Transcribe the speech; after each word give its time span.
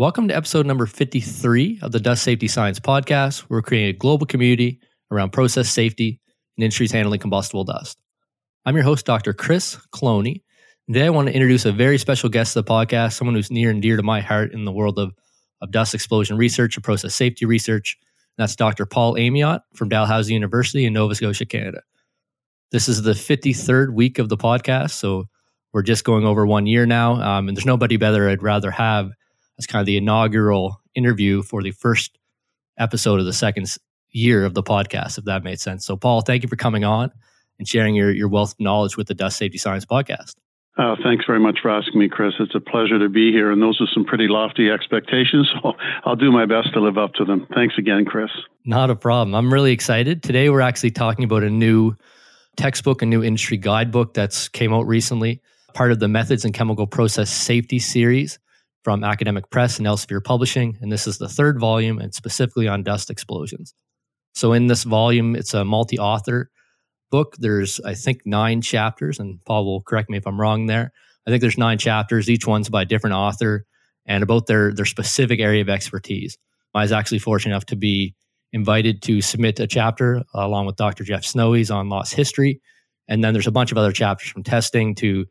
Welcome 0.00 0.28
to 0.28 0.34
episode 0.34 0.64
number 0.64 0.86
53 0.86 1.80
of 1.82 1.92
the 1.92 2.00
Dust 2.00 2.22
Safety 2.22 2.48
Science 2.48 2.80
Podcast. 2.80 3.44
We're 3.50 3.60
creating 3.60 3.90
a 3.90 3.98
global 3.98 4.24
community 4.24 4.80
around 5.10 5.28
process 5.28 5.68
safety 5.68 6.18
and 6.56 6.64
industries 6.64 6.90
handling 6.90 7.20
combustible 7.20 7.64
dust. 7.64 7.98
I'm 8.64 8.74
your 8.74 8.82
host, 8.82 9.04
Dr. 9.04 9.34
Chris 9.34 9.76
Cloney. 9.92 10.40
Today, 10.86 11.04
I 11.04 11.10
want 11.10 11.28
to 11.28 11.34
introduce 11.34 11.66
a 11.66 11.72
very 11.72 11.98
special 11.98 12.30
guest 12.30 12.54
to 12.54 12.62
the 12.62 12.64
podcast, 12.64 13.12
someone 13.12 13.34
who's 13.34 13.50
near 13.50 13.68
and 13.68 13.82
dear 13.82 13.98
to 13.98 14.02
my 14.02 14.22
heart 14.22 14.54
in 14.54 14.64
the 14.64 14.72
world 14.72 14.98
of, 14.98 15.12
of 15.60 15.70
dust 15.70 15.92
explosion 15.92 16.38
research 16.38 16.78
and 16.78 16.82
process 16.82 17.14
safety 17.14 17.44
research. 17.44 17.98
That's 18.38 18.56
Dr. 18.56 18.86
Paul 18.86 19.16
Amyotte 19.16 19.60
from 19.74 19.90
Dalhousie 19.90 20.32
University 20.32 20.86
in 20.86 20.94
Nova 20.94 21.14
Scotia, 21.14 21.44
Canada. 21.44 21.82
This 22.72 22.88
is 22.88 23.02
the 23.02 23.12
53rd 23.12 23.92
week 23.92 24.18
of 24.18 24.30
the 24.30 24.38
podcast, 24.38 24.92
so 24.92 25.26
we're 25.74 25.82
just 25.82 26.04
going 26.04 26.24
over 26.24 26.46
one 26.46 26.66
year 26.66 26.86
now. 26.86 27.20
Um, 27.20 27.48
and 27.48 27.54
there's 27.54 27.66
nobody 27.66 27.98
better 27.98 28.30
I'd 28.30 28.42
rather 28.42 28.70
have 28.70 29.10
as 29.60 29.66
kind 29.66 29.80
of 29.80 29.86
the 29.86 29.96
inaugural 29.96 30.80
interview 30.94 31.42
for 31.42 31.62
the 31.62 31.70
first 31.70 32.18
episode 32.78 33.20
of 33.20 33.26
the 33.26 33.32
second 33.32 33.68
year 34.10 34.44
of 34.44 34.54
the 34.54 34.62
podcast, 34.62 35.18
if 35.18 35.24
that 35.24 35.44
made 35.44 35.60
sense. 35.60 35.84
So, 35.86 35.96
Paul, 35.96 36.22
thank 36.22 36.42
you 36.42 36.48
for 36.48 36.56
coming 36.56 36.82
on 36.82 37.12
and 37.58 37.68
sharing 37.68 37.94
your, 37.94 38.10
your 38.10 38.28
wealth 38.28 38.52
of 38.52 38.60
knowledge 38.60 38.96
with 38.96 39.06
the 39.06 39.14
Dust 39.14 39.36
Safety 39.36 39.58
Science 39.58 39.84
podcast. 39.84 40.34
Uh, 40.78 40.96
thanks 41.02 41.26
very 41.26 41.40
much 41.40 41.58
for 41.60 41.70
asking 41.70 41.98
me, 41.98 42.08
Chris. 42.08 42.32
It's 42.40 42.54
a 42.54 42.60
pleasure 42.60 42.98
to 42.98 43.10
be 43.10 43.32
here. 43.32 43.50
And 43.52 43.60
those 43.60 43.78
are 43.82 43.86
some 43.92 44.04
pretty 44.04 44.28
lofty 44.28 44.70
expectations. 44.70 45.48
So 45.62 45.74
I'll 46.04 46.16
do 46.16 46.32
my 46.32 46.46
best 46.46 46.72
to 46.72 46.80
live 46.80 46.96
up 46.96 47.12
to 47.14 47.24
them. 47.24 47.46
Thanks 47.54 47.74
again, 47.76 48.06
Chris. 48.06 48.30
Not 48.64 48.88
a 48.88 48.96
problem. 48.96 49.34
I'm 49.34 49.52
really 49.52 49.72
excited. 49.72 50.22
Today, 50.22 50.48
we're 50.48 50.62
actually 50.62 50.92
talking 50.92 51.24
about 51.24 51.42
a 51.42 51.50
new 51.50 51.96
textbook, 52.56 53.02
a 53.02 53.06
new 53.06 53.22
industry 53.22 53.58
guidebook 53.58 54.14
that's 54.14 54.48
came 54.48 54.72
out 54.72 54.86
recently, 54.86 55.42
part 55.74 55.92
of 55.92 55.98
the 55.98 56.08
Methods 56.08 56.46
and 56.46 56.54
Chemical 56.54 56.86
Process 56.86 57.30
Safety 57.30 57.78
series 57.78 58.38
from 58.82 59.04
Academic 59.04 59.50
Press 59.50 59.78
and 59.78 59.86
Elsevier 59.86 60.22
Publishing. 60.22 60.78
And 60.80 60.90
this 60.90 61.06
is 61.06 61.18
the 61.18 61.28
third 61.28 61.60
volume 61.60 61.98
and 61.98 62.14
specifically 62.14 62.68
on 62.68 62.82
dust 62.82 63.10
explosions. 63.10 63.74
So 64.34 64.52
in 64.52 64.68
this 64.68 64.84
volume, 64.84 65.36
it's 65.36 65.54
a 65.54 65.64
multi-author 65.64 66.50
book. 67.10 67.36
There's, 67.38 67.80
I 67.80 67.94
think, 67.94 68.22
nine 68.24 68.62
chapters, 68.62 69.18
and 69.18 69.44
Paul 69.44 69.64
will 69.64 69.82
correct 69.82 70.08
me 70.08 70.16
if 70.16 70.26
I'm 70.26 70.40
wrong 70.40 70.66
there. 70.66 70.92
I 71.26 71.30
think 71.30 71.40
there's 71.40 71.58
nine 71.58 71.78
chapters. 71.78 72.30
Each 72.30 72.46
one's 72.46 72.68
by 72.68 72.82
a 72.82 72.86
different 72.86 73.14
author 73.14 73.66
and 74.06 74.22
about 74.22 74.46
their 74.46 74.72
their 74.72 74.86
specific 74.86 75.40
area 75.40 75.60
of 75.60 75.68
expertise. 75.68 76.38
I 76.74 76.82
was 76.82 76.92
actually 76.92 77.18
fortunate 77.18 77.52
enough 77.52 77.66
to 77.66 77.76
be 77.76 78.14
invited 78.52 79.02
to 79.02 79.20
submit 79.20 79.60
a 79.60 79.66
chapter 79.66 80.22
along 80.34 80.66
with 80.66 80.76
Dr. 80.76 81.04
Jeff 81.04 81.24
Snowy's 81.24 81.70
on 81.70 81.88
loss 81.88 82.12
history. 82.12 82.60
And 83.08 83.22
then 83.22 83.32
there's 83.32 83.46
a 83.46 83.52
bunch 83.52 83.72
of 83.72 83.78
other 83.78 83.92
chapters 83.92 84.30
from 84.30 84.42
testing 84.42 84.94
to 84.96 85.26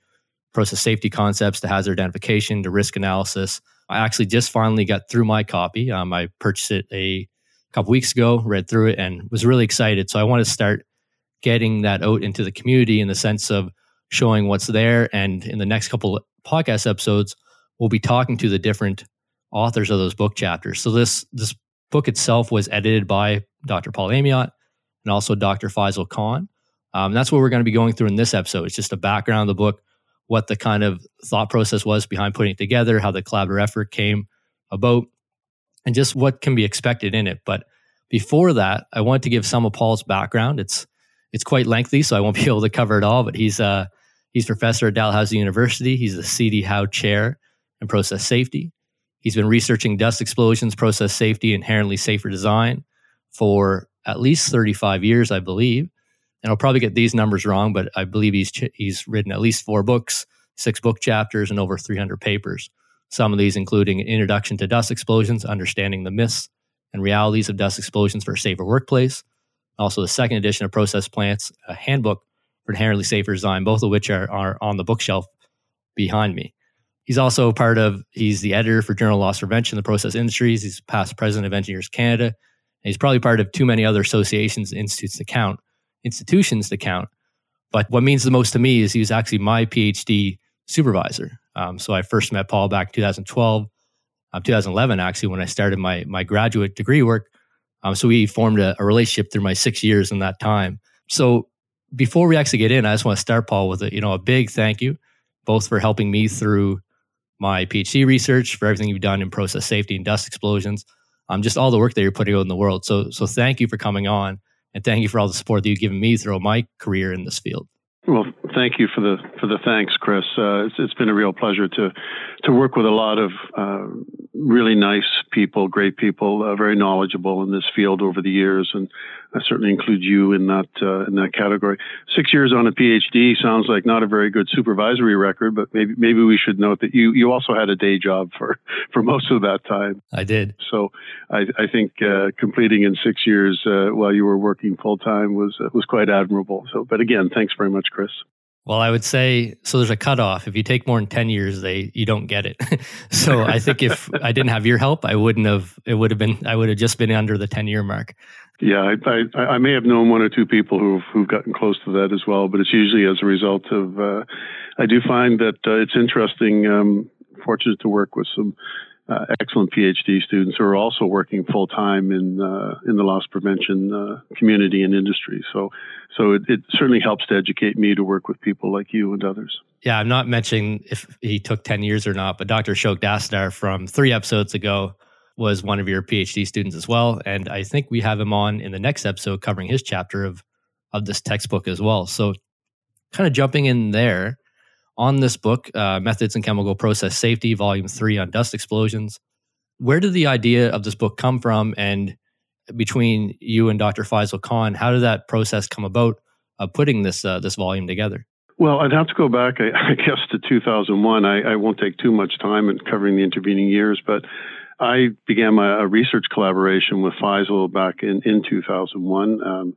process 0.53 0.81
safety 0.81 1.09
concepts 1.09 1.59
to 1.61 1.67
hazard 1.67 1.99
identification 1.99 2.63
to 2.63 2.69
risk 2.69 2.95
analysis. 2.95 3.61
I 3.89 3.99
actually 3.99 4.27
just 4.27 4.51
finally 4.51 4.85
got 4.85 5.09
through 5.09 5.25
my 5.25 5.43
copy. 5.43 5.91
Um, 5.91 6.13
I 6.13 6.29
purchased 6.39 6.71
it 6.71 6.85
a 6.91 7.27
couple 7.73 7.91
weeks 7.91 8.11
ago, 8.11 8.41
read 8.41 8.69
through 8.69 8.89
it, 8.89 8.99
and 8.99 9.29
was 9.31 9.45
really 9.45 9.63
excited. 9.63 10.09
So 10.09 10.19
I 10.19 10.23
want 10.23 10.43
to 10.43 10.49
start 10.49 10.85
getting 11.41 11.83
that 11.83 12.03
out 12.03 12.23
into 12.23 12.43
the 12.43 12.51
community 12.51 12.99
in 12.99 13.07
the 13.07 13.15
sense 13.15 13.49
of 13.49 13.69
showing 14.09 14.47
what's 14.47 14.67
there. 14.67 15.13
And 15.15 15.45
in 15.45 15.59
the 15.59 15.65
next 15.65 15.87
couple 15.87 16.19
podcast 16.45 16.89
episodes, 16.89 17.35
we'll 17.79 17.89
be 17.89 17.99
talking 17.99 18.37
to 18.37 18.49
the 18.49 18.59
different 18.59 19.05
authors 19.51 19.89
of 19.89 19.99
those 19.99 20.13
book 20.13 20.35
chapters. 20.35 20.81
So 20.81 20.91
this 20.91 21.25
this 21.31 21.55
book 21.91 22.07
itself 22.07 22.51
was 22.51 22.67
edited 22.69 23.07
by 23.07 23.43
Dr. 23.65 23.91
Paul 23.91 24.09
Amyotte 24.09 24.51
and 25.05 25.11
also 25.11 25.35
Dr. 25.35 25.69
Faisal 25.69 26.07
Khan. 26.07 26.47
Um, 26.93 27.13
that's 27.13 27.31
what 27.31 27.39
we're 27.39 27.49
going 27.49 27.61
to 27.61 27.65
be 27.65 27.71
going 27.71 27.93
through 27.93 28.07
in 28.07 28.15
this 28.15 28.33
episode. 28.33 28.65
It's 28.65 28.75
just 28.75 28.93
a 28.93 28.97
background 28.97 29.49
of 29.49 29.55
the 29.55 29.59
book, 29.59 29.81
what 30.29 30.45
the 30.45 30.55
kind 30.55 30.83
of 30.83 31.03
thought 31.25 31.49
process 31.49 31.83
was 31.83 32.05
behind 32.05 32.35
putting 32.35 32.51
it 32.51 32.57
together, 32.59 32.99
how 32.99 33.09
the 33.09 33.23
collaborative 33.23 33.63
effort 33.63 33.89
came 33.89 34.27
about, 34.71 35.05
and 35.87 35.95
just 35.95 36.15
what 36.15 36.39
can 36.39 36.53
be 36.53 36.63
expected 36.63 37.15
in 37.15 37.25
it. 37.25 37.39
But 37.47 37.63
before 38.11 38.53
that, 38.53 38.85
I 38.93 39.01
want 39.01 39.23
to 39.23 39.31
give 39.31 39.43
some 39.43 39.65
of 39.65 39.73
Paul's 39.73 40.03
background. 40.03 40.59
It's 40.59 40.85
it's 41.33 41.43
quite 41.43 41.65
lengthy, 41.65 42.03
so 42.03 42.15
I 42.15 42.19
won't 42.19 42.35
be 42.35 42.45
able 42.45 42.61
to 42.61 42.69
cover 42.69 42.99
it 42.99 43.03
all. 43.03 43.23
But 43.23 43.35
he's 43.35 43.59
uh, 43.59 43.87
he's 44.31 44.45
professor 44.45 44.87
at 44.87 44.93
Dalhousie 44.93 45.39
University. 45.39 45.97
He's 45.97 46.15
the 46.15 46.23
C.D. 46.23 46.61
Howe 46.61 46.85
Chair 46.85 47.39
in 47.81 47.87
Process 47.87 48.23
Safety. 48.23 48.71
He's 49.21 49.35
been 49.35 49.47
researching 49.47 49.97
dust 49.97 50.21
explosions, 50.21 50.75
process 50.75 51.11
safety, 51.11 51.55
inherently 51.55 51.97
safer 51.97 52.29
design 52.29 52.83
for 53.31 53.87
at 54.05 54.19
least 54.19 54.51
35 54.51 55.03
years, 55.03 55.31
I 55.31 55.39
believe 55.39 55.89
and 56.43 56.49
I'll 56.49 56.57
probably 56.57 56.79
get 56.79 56.95
these 56.95 57.13
numbers 57.13 57.45
wrong, 57.45 57.73
but 57.73 57.89
I 57.95 58.05
believe 58.05 58.33
he's 58.33 58.51
ch- 58.51 58.71
he's 58.73 59.07
written 59.07 59.31
at 59.31 59.41
least 59.41 59.63
four 59.63 59.83
books, 59.83 60.25
six 60.55 60.79
book 60.79 60.99
chapters, 60.99 61.49
and 61.49 61.59
over 61.59 61.77
300 61.77 62.19
papers. 62.19 62.69
Some 63.09 63.33
of 63.33 63.39
these 63.39 63.55
including 63.55 63.99
Introduction 64.01 64.57
to 64.57 64.67
Dust 64.67 64.91
Explosions, 64.91 65.43
Understanding 65.43 66.03
the 66.03 66.11
Myths 66.11 66.49
and 66.93 67.01
Realities 67.01 67.49
of 67.49 67.57
Dust 67.57 67.77
Explosions 67.77 68.23
for 68.23 68.33
a 68.33 68.37
Safer 68.37 68.63
Workplace. 68.63 69.23
Also, 69.77 70.01
the 70.01 70.07
second 70.07 70.37
edition 70.37 70.65
of 70.65 70.71
Process 70.71 71.07
Plants, 71.07 71.51
a 71.67 71.73
handbook 71.73 72.21
for 72.65 72.73
inherently 72.73 73.03
safer 73.03 73.33
design, 73.33 73.63
both 73.63 73.83
of 73.83 73.89
which 73.89 74.09
are, 74.09 74.29
are 74.29 74.57
on 74.61 74.77
the 74.77 74.83
bookshelf 74.83 75.25
behind 75.95 76.35
me. 76.35 76.53
He's 77.03 77.17
also 77.17 77.51
part 77.51 77.77
of, 77.77 78.03
he's 78.11 78.41
the 78.41 78.53
editor 78.53 78.81
for 78.81 78.93
Journal 78.93 79.17
Loss 79.17 79.39
Prevention, 79.39 79.77
the 79.77 79.83
process 79.83 80.13
industries. 80.13 80.61
He's 80.61 80.81
past 80.81 81.17
president 81.17 81.47
of 81.47 81.53
Engineers 81.53 81.89
Canada. 81.89 82.25
And 82.25 82.33
he's 82.83 82.97
probably 82.97 83.19
part 83.19 83.39
of 83.39 83.51
too 83.51 83.65
many 83.65 83.83
other 83.83 84.01
associations 84.01 84.71
institutes 84.71 85.17
to 85.17 85.25
count 85.25 85.59
institutions 86.03 86.69
to 86.69 86.77
count. 86.77 87.09
But 87.71 87.89
what 87.89 88.03
means 88.03 88.23
the 88.23 88.31
most 88.31 88.51
to 88.53 88.59
me 88.59 88.81
is 88.81 88.93
he 88.93 88.99
was 88.99 89.11
actually 89.11 89.39
my 89.39 89.65
PhD 89.65 90.37
supervisor. 90.67 91.39
Um, 91.55 91.77
so 91.77 91.93
I 91.93 92.01
first 92.01 92.31
met 92.31 92.47
Paul 92.47 92.69
back 92.69 92.89
in 92.89 92.93
2012, 92.93 93.67
um, 94.33 94.43
2011, 94.43 94.99
actually, 94.99 95.27
when 95.27 95.41
I 95.41 95.45
started 95.45 95.79
my, 95.79 96.03
my 96.07 96.23
graduate 96.23 96.75
degree 96.75 97.03
work. 97.03 97.27
Um, 97.83 97.95
so 97.95 98.07
we 98.07 98.25
formed 98.25 98.59
a, 98.59 98.75
a, 98.79 98.85
relationship 98.85 99.31
through 99.31 99.41
my 99.41 99.53
six 99.53 99.83
years 99.83 100.11
in 100.11 100.19
that 100.19 100.39
time. 100.39 100.79
So 101.07 101.47
before 101.95 102.27
we 102.27 102.35
actually 102.35 102.59
get 102.59 102.71
in, 102.71 102.85
I 102.85 102.93
just 102.93 103.05
want 103.05 103.17
to 103.17 103.21
start, 103.21 103.47
Paul, 103.47 103.69
with 103.69 103.81
a, 103.81 103.93
you 103.93 104.01
know, 104.01 104.13
a 104.13 104.19
big 104.19 104.49
thank 104.49 104.81
you, 104.81 104.97
both 105.45 105.67
for 105.67 105.79
helping 105.79 106.11
me 106.11 106.27
through 106.27 106.81
my 107.39 107.65
PhD 107.65 108.05
research, 108.05 108.57
for 108.57 108.65
everything 108.65 108.89
you've 108.89 109.01
done 109.01 109.21
in 109.21 109.31
process 109.31 109.65
safety 109.65 109.95
and 109.95 110.03
dust 110.03 110.27
explosions, 110.27 110.85
um, 111.29 111.41
just 111.41 111.57
all 111.57 111.71
the 111.71 111.79
work 111.79 111.93
that 111.93 112.01
you're 112.01 112.11
putting 112.11 112.35
out 112.35 112.41
in 112.41 112.47
the 112.49 112.55
world. 112.55 112.83
So, 112.83 113.09
so 113.11 113.25
thank 113.25 113.59
you 113.59 113.67
for 113.67 113.77
coming 113.77 114.07
on 114.07 114.39
and 114.73 114.83
thank 114.83 115.01
you 115.01 115.09
for 115.09 115.19
all 115.19 115.27
the 115.27 115.33
support 115.33 115.63
that 115.63 115.69
you've 115.69 115.79
given 115.79 115.99
me 115.99 116.17
throughout 116.17 116.41
my 116.41 116.65
career 116.79 117.13
in 117.13 117.25
this 117.25 117.39
field. 117.39 117.67
Well, 118.07 118.25
thank 118.55 118.79
you 118.79 118.87
for 118.93 119.01
the 119.01 119.17
for 119.39 119.47
the 119.47 119.59
thanks, 119.63 119.95
Chris. 119.97 120.23
Uh, 120.37 120.65
it's, 120.65 120.75
it's 120.79 120.93
been 120.93 121.09
a 121.09 121.13
real 121.13 121.33
pleasure 121.33 121.67
to 121.67 121.89
to 122.43 122.51
work 122.51 122.75
with 122.75 122.85
a 122.85 122.89
lot 122.89 123.17
of 123.17 123.31
uh, 123.57 123.87
really 124.33 124.75
nice 124.75 125.03
people, 125.31 125.67
great 125.67 125.97
people, 125.97 126.43
uh, 126.43 126.55
very 126.55 126.75
knowledgeable 126.75 127.43
in 127.43 127.51
this 127.51 127.65
field 127.75 128.01
over 128.01 128.21
the 128.21 128.29
years, 128.29 128.71
and 128.73 128.89
I 129.33 129.39
certainly 129.47 129.71
include 129.71 130.01
you 130.01 130.33
in 130.33 130.47
that 130.47 130.69
uh, 130.81 131.05
in 131.05 131.15
that 131.15 131.33
category. 131.33 131.77
Six 132.15 132.33
years 132.33 132.51
on 132.51 132.65
a 132.65 132.71
PhD 132.71 133.33
sounds 133.41 133.67
like 133.67 133.85
not 133.85 134.01
a 134.01 134.07
very 134.07 134.29
good 134.31 134.47
supervisory 134.49 135.15
record, 135.15 135.55
but 135.55 135.73
maybe 135.73 135.93
maybe 135.97 136.23
we 136.23 136.37
should 136.37 136.59
note 136.59 136.79
that 136.81 136.95
you 136.95 137.13
you 137.13 137.31
also 137.31 137.53
had 137.53 137.69
a 137.69 137.75
day 137.75 137.99
job 137.99 138.31
for 138.37 138.57
for 138.93 139.03
most 139.03 139.29
of 139.31 139.41
that 139.41 139.59
time. 139.67 140.01
I 140.13 140.23
did. 140.23 140.55
So 140.71 140.91
I, 141.29 141.41
I 141.57 141.67
think 141.71 141.93
uh, 142.01 142.31
completing 142.37 142.83
in 142.83 142.95
six 143.03 143.27
years 143.27 143.61
uh, 143.65 143.89
while 143.93 144.13
you 144.13 144.25
were 144.25 144.37
working 144.37 144.77
full 144.77 144.97
time 144.97 145.35
was 145.35 145.55
uh, 145.59 145.69
was 145.73 145.85
quite 145.85 146.09
admirable. 146.09 146.65
So, 146.73 146.85
but 146.85 147.01
again, 147.01 147.29
thanks 147.33 147.53
very 147.57 147.69
much, 147.69 147.87
Chris. 147.91 148.11
Well, 148.69 148.81
I 148.81 148.91
would 148.91 149.03
say 149.03 149.55
so. 149.63 149.79
There's 149.79 149.89
a 149.89 149.97
cutoff. 149.97 150.47
If 150.47 150.55
you 150.55 150.61
take 150.61 150.85
more 150.85 150.99
than 150.99 151.07
ten 151.07 151.27
years, 151.27 151.59
they 151.59 151.89
you 151.95 152.05
don't 152.05 152.27
get 152.27 152.45
it. 152.45 152.55
so 153.09 153.41
I 153.41 153.57
think 153.57 153.81
if 153.81 154.11
I 154.21 154.31
didn't 154.31 154.51
have 154.51 154.67
your 154.67 154.77
help, 154.77 155.05
I 155.05 155.15
wouldn't 155.15 155.47
have. 155.47 155.73
It 155.85 155.95
would 155.95 156.11
have 156.11 156.19
been. 156.19 156.45
I 156.45 156.55
would 156.55 156.69
have 156.69 156.77
just 156.77 156.99
been 156.99 157.09
under 157.11 157.35
the 157.35 157.47
ten 157.47 157.65
year 157.65 157.81
mark. 157.81 158.13
Yeah, 158.61 158.93
I, 159.05 159.09
I, 159.09 159.39
I, 159.39 159.57
may 159.57 159.73
have 159.73 159.85
known 159.85 160.11
one 160.11 160.21
or 160.21 160.29
two 160.29 160.45
people 160.45 160.77
who've 160.77 161.01
who've 161.11 161.27
gotten 161.27 161.51
close 161.51 161.79
to 161.85 161.93
that 161.93 162.13
as 162.13 162.27
well, 162.27 162.47
but 162.47 162.59
it's 162.59 162.71
usually 162.71 163.07
as 163.07 163.17
a 163.23 163.25
result 163.25 163.65
of. 163.71 163.99
Uh, 163.99 164.25
I 164.77 164.85
do 164.85 165.01
find 165.01 165.39
that 165.39 165.57
uh, 165.65 165.81
it's 165.81 165.95
interesting. 165.95 166.67
Um, 166.67 167.09
fortunate 167.43 167.79
to 167.79 167.89
work 167.89 168.15
with 168.15 168.27
some 168.35 168.55
uh, 169.09 169.25
excellent 169.39 169.71
PhD 169.71 170.21
students 170.21 170.57
who 170.57 170.63
are 170.63 170.75
also 170.75 171.05
working 171.05 171.43
full 171.43 171.67
time 171.67 172.11
in 172.11 172.39
uh, 172.41 172.79
in 172.87 172.95
the 172.95 173.03
loss 173.03 173.25
prevention 173.27 173.93
uh, 173.93 174.21
community 174.35 174.83
and 174.83 174.93
industry. 174.93 175.43
So, 175.51 175.71
so 176.15 176.33
it, 176.33 176.43
it, 176.47 176.59
certainly 176.69 176.99
helps 176.99 177.25
to 177.27 177.35
educate 177.35 177.77
me 177.77 177.95
to 177.95 178.03
work 178.03 178.27
with 178.27 178.39
people 178.41 178.71
like 178.71 178.93
you 178.93 179.13
and 179.13 179.23
others. 179.23 179.59
Yeah, 179.81 179.97
I'm 179.97 180.07
not 180.07 180.27
mentioning 180.27 180.83
if 180.85 181.07
he 181.21 181.39
took 181.39 181.63
ten 181.63 181.81
years 181.81 182.05
or 182.05 182.13
not, 182.13 182.37
but 182.37 182.47
Dr. 182.47 182.73
Ashok 182.73 182.99
Dastidar 182.99 183.51
from 183.51 183.87
three 183.87 184.11
episodes 184.11 184.53
ago 184.53 184.93
was 185.37 185.63
one 185.63 185.79
of 185.79 185.87
your 185.87 186.03
PhD 186.03 186.45
students 186.45 186.75
as 186.75 186.87
well, 186.87 187.21
and 187.25 187.49
I 187.49 187.63
think 187.63 187.87
we 187.89 188.01
have 188.01 188.19
him 188.19 188.33
on 188.33 188.61
in 188.61 188.71
the 188.71 188.79
next 188.79 189.05
episode 189.05 189.41
covering 189.41 189.67
his 189.67 189.81
chapter 189.81 190.23
of 190.23 190.43
of 190.93 191.05
this 191.05 191.21
textbook 191.21 191.67
as 191.67 191.81
well. 191.81 192.05
So, 192.05 192.33
kind 193.11 193.27
of 193.27 193.33
jumping 193.33 193.65
in 193.65 193.91
there 193.91 194.37
on 194.99 195.21
this 195.21 195.37
book, 195.37 195.71
uh, 195.73 195.99
Methods 196.01 196.35
in 196.35 196.43
Chemical 196.43 196.75
Process 196.75 197.17
Safety, 197.17 197.53
Volume 197.55 197.87
Three 197.87 198.19
on 198.19 198.29
dust 198.29 198.53
explosions. 198.53 199.19
Where 199.77 200.01
did 200.01 200.11
the 200.11 200.27
idea 200.27 200.69
of 200.69 200.83
this 200.83 200.93
book 200.93 201.17
come 201.17 201.39
from, 201.39 201.73
and 201.77 202.17
between 202.75 203.37
you 203.39 203.69
and 203.69 203.79
Dr. 203.79 204.03
Faisal 204.03 204.41
Khan, 204.41 204.73
how 204.75 204.91
did 204.91 205.01
that 205.01 205.27
process 205.27 205.67
come 205.67 205.85
about 205.85 206.19
of 206.59 206.73
putting 206.73 207.01
this 207.03 207.23
uh, 207.23 207.39
this 207.39 207.55
volume 207.55 207.87
together? 207.87 208.27
Well, 208.57 208.81
I'd 208.81 208.91
have 208.91 209.07
to 209.07 209.13
go 209.13 209.29
back, 209.29 209.55
I, 209.59 209.91
I 209.91 209.95
guess, 209.95 210.19
to 210.31 210.39
2001. 210.47 211.25
I, 211.25 211.53
I, 211.53 211.55
won't 211.55 211.79
take 211.79 211.97
too 211.97 212.11
much 212.11 212.37
time 212.39 212.67
in 212.67 212.77
covering 212.79 213.15
the 213.15 213.23
intervening 213.23 213.69
years, 213.69 214.01
but 214.05 214.25
I 214.81 215.09
began 215.25 215.53
my 215.53 215.81
research 215.83 216.25
collaboration 216.29 217.01
with 217.01 217.13
Faisal 217.13 217.71
back 217.71 218.03
in, 218.03 218.21
in 218.25 218.43
2001. 218.49 219.41
Um, 219.41 219.75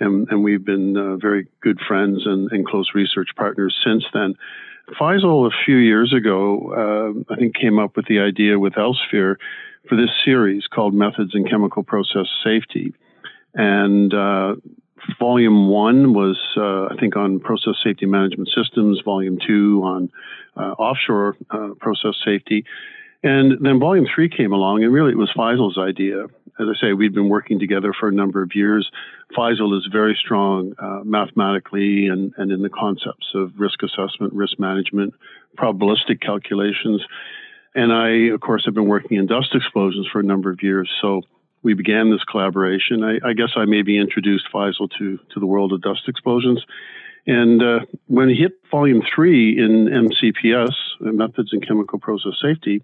and, 0.00 0.28
and, 0.30 0.42
we've 0.42 0.64
been 0.64 0.96
uh, 0.96 1.16
very 1.16 1.46
good 1.60 1.78
friends 1.86 2.22
and, 2.26 2.50
and, 2.50 2.66
close 2.66 2.90
research 2.94 3.28
partners 3.36 3.76
since 3.84 4.04
then. 4.12 4.34
Faisal, 5.00 5.46
a 5.46 5.64
few 5.64 5.76
years 5.76 6.12
ago, 6.12 7.24
uh, 7.28 7.32
I 7.32 7.36
think, 7.36 7.54
came 7.54 7.78
up 7.78 7.96
with 7.96 8.06
the 8.06 8.20
idea 8.20 8.58
with 8.58 8.74
Elsevier 8.74 9.36
for 9.88 9.96
this 9.96 10.10
series 10.24 10.66
called 10.66 10.94
Methods 10.94 11.32
in 11.34 11.44
Chemical 11.44 11.82
Process 11.82 12.26
Safety. 12.44 12.94
And 13.54 14.12
uh, 14.12 14.56
volume 15.18 15.68
one 15.68 16.14
was, 16.14 16.38
uh, 16.56 16.86
I 16.92 16.96
think, 16.98 17.16
on 17.16 17.40
process 17.40 17.74
safety 17.82 18.06
management 18.06 18.48
systems, 18.54 19.00
volume 19.04 19.38
two 19.44 19.82
on 19.84 20.10
uh, 20.56 20.72
offshore 20.78 21.36
uh, 21.50 21.70
process 21.80 22.14
safety. 22.24 22.64
And 23.22 23.64
then 23.64 23.78
volume 23.78 24.06
three 24.12 24.28
came 24.28 24.52
along, 24.52 24.82
and 24.82 24.92
really 24.92 25.12
it 25.12 25.18
was 25.18 25.30
Faisal's 25.36 25.78
idea. 25.78 26.26
As 26.60 26.66
I 26.68 26.80
say, 26.80 26.92
we've 26.92 27.14
been 27.14 27.28
working 27.28 27.58
together 27.58 27.92
for 27.98 28.08
a 28.08 28.12
number 28.12 28.42
of 28.42 28.54
years. 28.54 28.90
Faisal 29.36 29.76
is 29.76 29.88
very 29.90 30.18
strong 30.20 30.74
uh, 30.78 31.00
mathematically 31.04 32.08
and, 32.08 32.32
and 32.36 32.52
in 32.52 32.62
the 32.62 32.68
concepts 32.68 33.32
of 33.34 33.52
risk 33.58 33.82
assessment, 33.82 34.34
risk 34.34 34.58
management, 34.58 35.14
probabilistic 35.56 36.20
calculations. 36.20 37.02
And 37.74 37.92
I, 37.92 38.34
of 38.34 38.40
course, 38.40 38.64
have 38.66 38.74
been 38.74 38.88
working 38.88 39.16
in 39.16 39.26
dust 39.26 39.54
explosions 39.54 40.06
for 40.12 40.20
a 40.20 40.22
number 40.22 40.50
of 40.50 40.62
years. 40.62 40.90
So 41.00 41.22
we 41.62 41.74
began 41.74 42.10
this 42.10 42.24
collaboration. 42.24 43.02
I, 43.02 43.26
I 43.26 43.32
guess 43.32 43.50
I 43.56 43.64
maybe 43.64 43.96
introduced 43.98 44.46
Faisal 44.52 44.90
to, 44.98 45.18
to 45.32 45.40
the 45.40 45.46
world 45.46 45.72
of 45.72 45.80
dust 45.80 46.02
explosions. 46.06 46.64
And 47.26 47.62
uh, 47.62 47.80
when 48.08 48.28
he 48.28 48.34
hit 48.34 48.52
volume 48.70 49.02
three 49.14 49.56
in 49.56 49.86
MCPS, 49.86 50.74
Methods 51.00 51.50
in 51.52 51.60
Chemical 51.60 51.98
Process 51.98 52.32
Safety, 52.42 52.82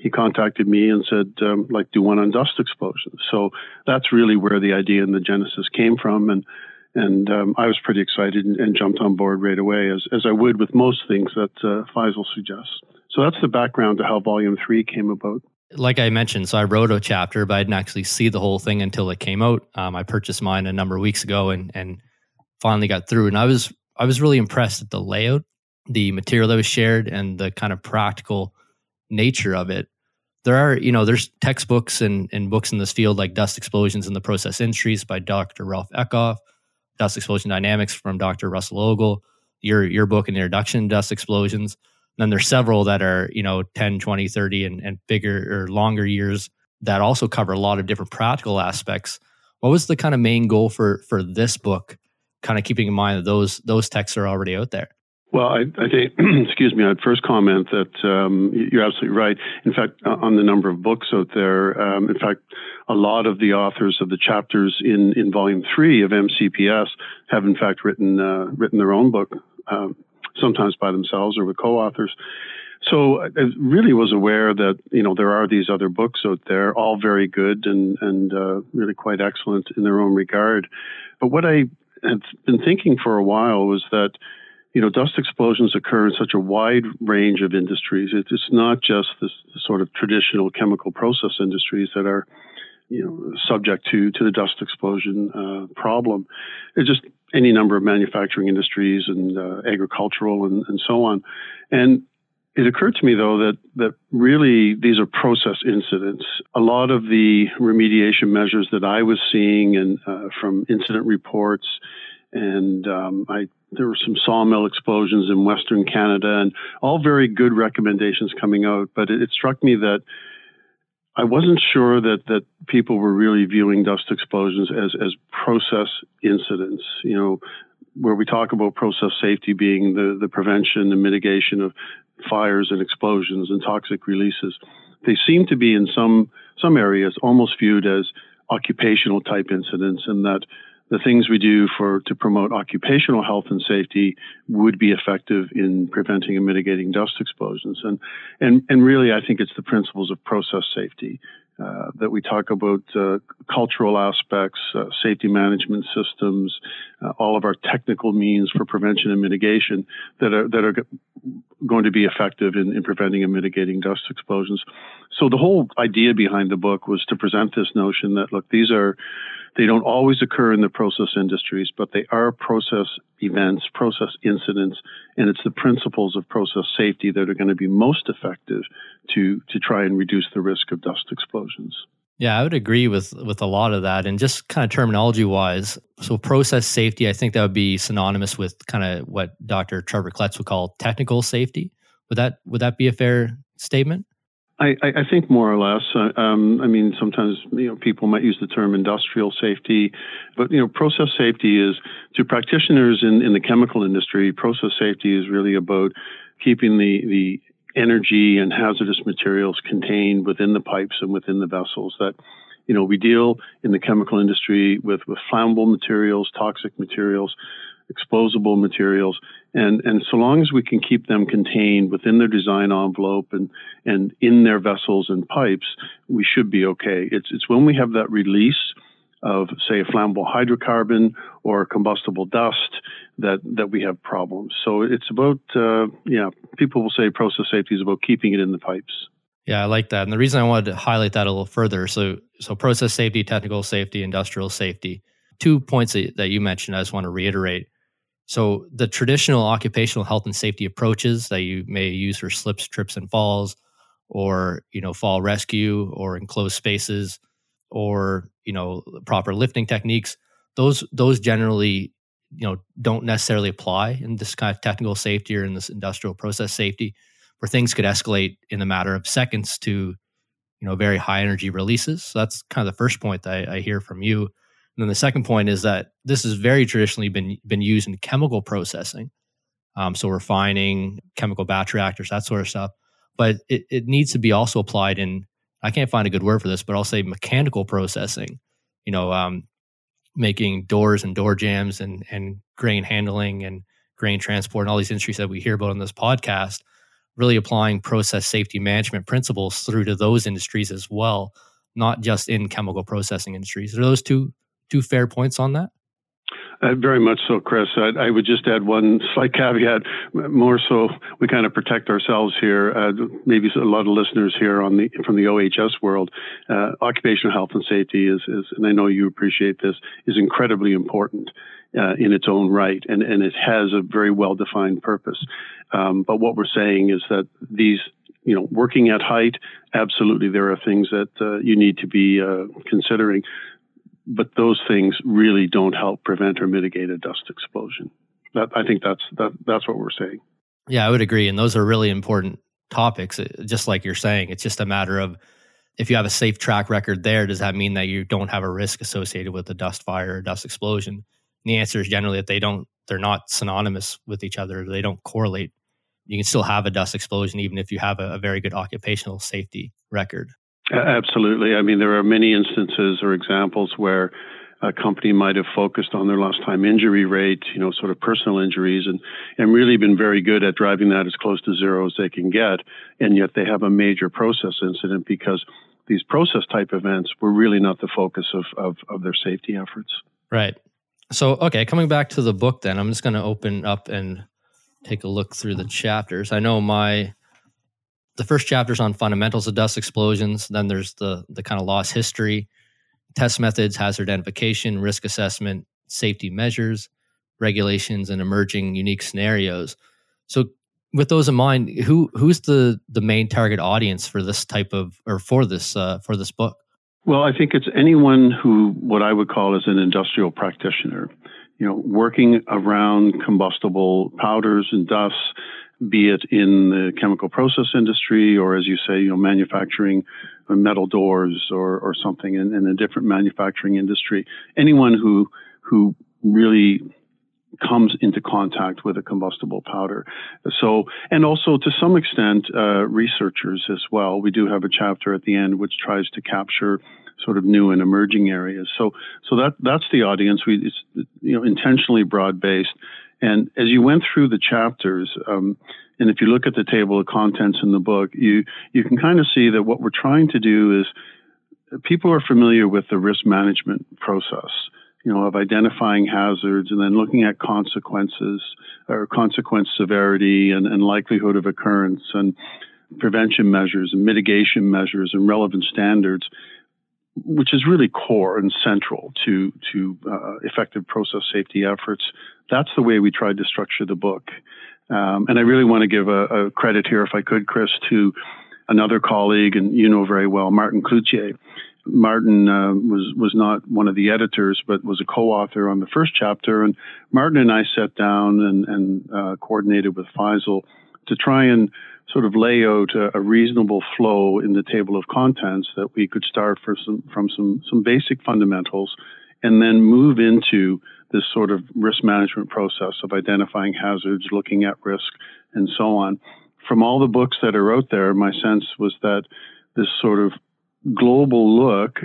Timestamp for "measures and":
463.50-464.04, 464.70-465.28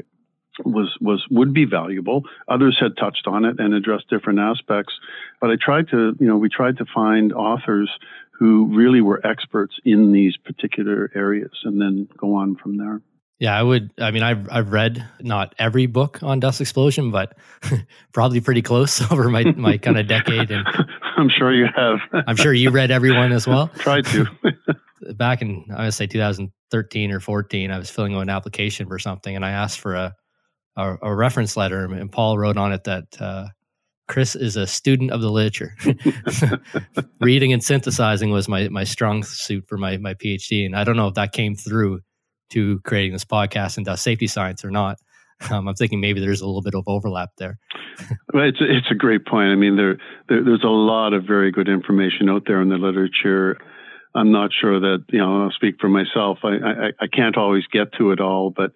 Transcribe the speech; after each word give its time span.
was 0.63 0.95
was 1.01 1.25
would 1.29 1.53
be 1.53 1.65
valuable. 1.65 2.23
Others 2.47 2.77
had 2.79 2.95
touched 2.97 3.27
on 3.27 3.45
it 3.45 3.59
and 3.59 3.73
addressed 3.73 4.09
different 4.09 4.39
aspects, 4.39 4.93
but 5.41 5.49
I 5.49 5.55
tried 5.59 5.89
to, 5.89 6.15
you 6.19 6.27
know, 6.27 6.37
we 6.37 6.49
tried 6.49 6.77
to 6.77 6.85
find 6.93 7.33
authors 7.33 7.91
who 8.39 8.67
really 8.75 9.01
were 9.01 9.25
experts 9.25 9.75
in 9.83 10.11
these 10.11 10.37
particular 10.37 11.11
areas 11.15 11.51
and 11.63 11.79
then 11.81 12.07
go 12.17 12.35
on 12.35 12.55
from 12.55 12.77
there. 12.77 13.01
Yeah, 13.39 13.57
I 13.57 13.61
would. 13.61 13.91
I 13.99 14.11
mean, 14.11 14.23
I've 14.23 14.47
I've 14.49 14.71
read 14.71 15.05
not 15.19 15.53
every 15.59 15.87
book 15.87 16.23
on 16.23 16.39
dust 16.39 16.61
explosion, 16.61 17.11
but 17.11 17.37
probably 18.13 18.39
pretty 18.39 18.61
close 18.61 19.01
over 19.11 19.29
my 19.29 19.43
my 19.43 19.77
kind 19.77 19.97
of 19.97 20.07
decade. 20.07 20.51
And 20.51 20.65
I'm 21.17 21.29
sure 21.29 21.53
you 21.53 21.67
have. 21.75 21.99
I'm 22.27 22.37
sure 22.37 22.53
you 22.53 22.69
read 22.69 22.91
everyone 22.91 23.31
as 23.33 23.45
well. 23.45 23.67
Tried 23.77 24.05
to. 24.07 24.25
Back 25.15 25.41
in 25.41 25.65
I 25.75 25.85
would 25.85 25.93
say 25.93 26.07
2013 26.07 27.11
or 27.11 27.19
14. 27.19 27.71
I 27.71 27.77
was 27.77 27.89
filling 27.89 28.15
out 28.15 28.21
an 28.21 28.29
application 28.29 28.87
for 28.87 28.99
something, 28.99 29.35
and 29.35 29.43
I 29.43 29.51
asked 29.51 29.79
for 29.79 29.95
a 29.95 30.15
a, 30.77 30.95
a 31.01 31.15
reference 31.15 31.57
letter, 31.57 31.85
and 31.85 32.11
Paul 32.11 32.37
wrote 32.37 32.57
on 32.57 32.71
it 32.71 32.85
that 32.85 33.21
uh, 33.21 33.47
Chris 34.07 34.35
is 34.35 34.55
a 34.55 34.67
student 34.67 35.11
of 35.11 35.21
the 35.21 35.29
literature. 35.29 35.75
Reading 37.19 37.51
and 37.51 37.63
synthesizing 37.63 38.31
was 38.31 38.47
my 38.47 38.69
my 38.69 38.85
strong 38.85 39.23
suit 39.23 39.65
for 39.67 39.77
my 39.77 39.97
my 39.97 40.13
PhD, 40.13 40.65
and 40.65 40.73
I 40.73 40.85
don't 40.85 40.95
know 40.95 41.07
if 41.09 41.15
that 41.15 41.33
came 41.33 41.55
through 41.55 41.99
to 42.51 42.79
creating 42.81 43.13
this 43.13 43.25
podcast 43.25 43.77
and 43.77 43.85
Dust 43.85 44.03
Safety 44.03 44.27
Science 44.27 44.63
or 44.63 44.71
not. 44.71 44.97
Um, 45.49 45.67
I'm 45.67 45.75
thinking 45.75 45.99
maybe 45.99 46.21
there's 46.21 46.41
a 46.41 46.45
little 46.45 46.61
bit 46.61 46.75
of 46.75 46.83
overlap 46.87 47.31
there. 47.37 47.59
well, 48.33 48.47
it's 48.47 48.59
it's 48.61 48.89
a 48.89 48.95
great 48.95 49.25
point. 49.25 49.49
I 49.49 49.55
mean, 49.55 49.75
there, 49.75 49.97
there 50.29 50.43
there's 50.43 50.63
a 50.63 50.67
lot 50.67 51.13
of 51.13 51.25
very 51.25 51.51
good 51.51 51.67
information 51.67 52.29
out 52.29 52.43
there 52.47 52.61
in 52.61 52.69
the 52.69 52.77
literature. 52.77 53.57
I'm 54.13 54.31
not 54.31 54.51
sure 54.53 54.79
that 54.79 55.03
you 55.09 55.19
know. 55.19 55.43
I'll 55.43 55.51
speak 55.51 55.75
for 55.79 55.89
myself. 55.89 56.39
I, 56.43 56.55
I 56.55 56.87
I 57.01 57.07
can't 57.07 57.37
always 57.37 57.65
get 57.67 57.91
to 57.97 58.11
it 58.11 58.21
all, 58.21 58.49
but 58.49 58.71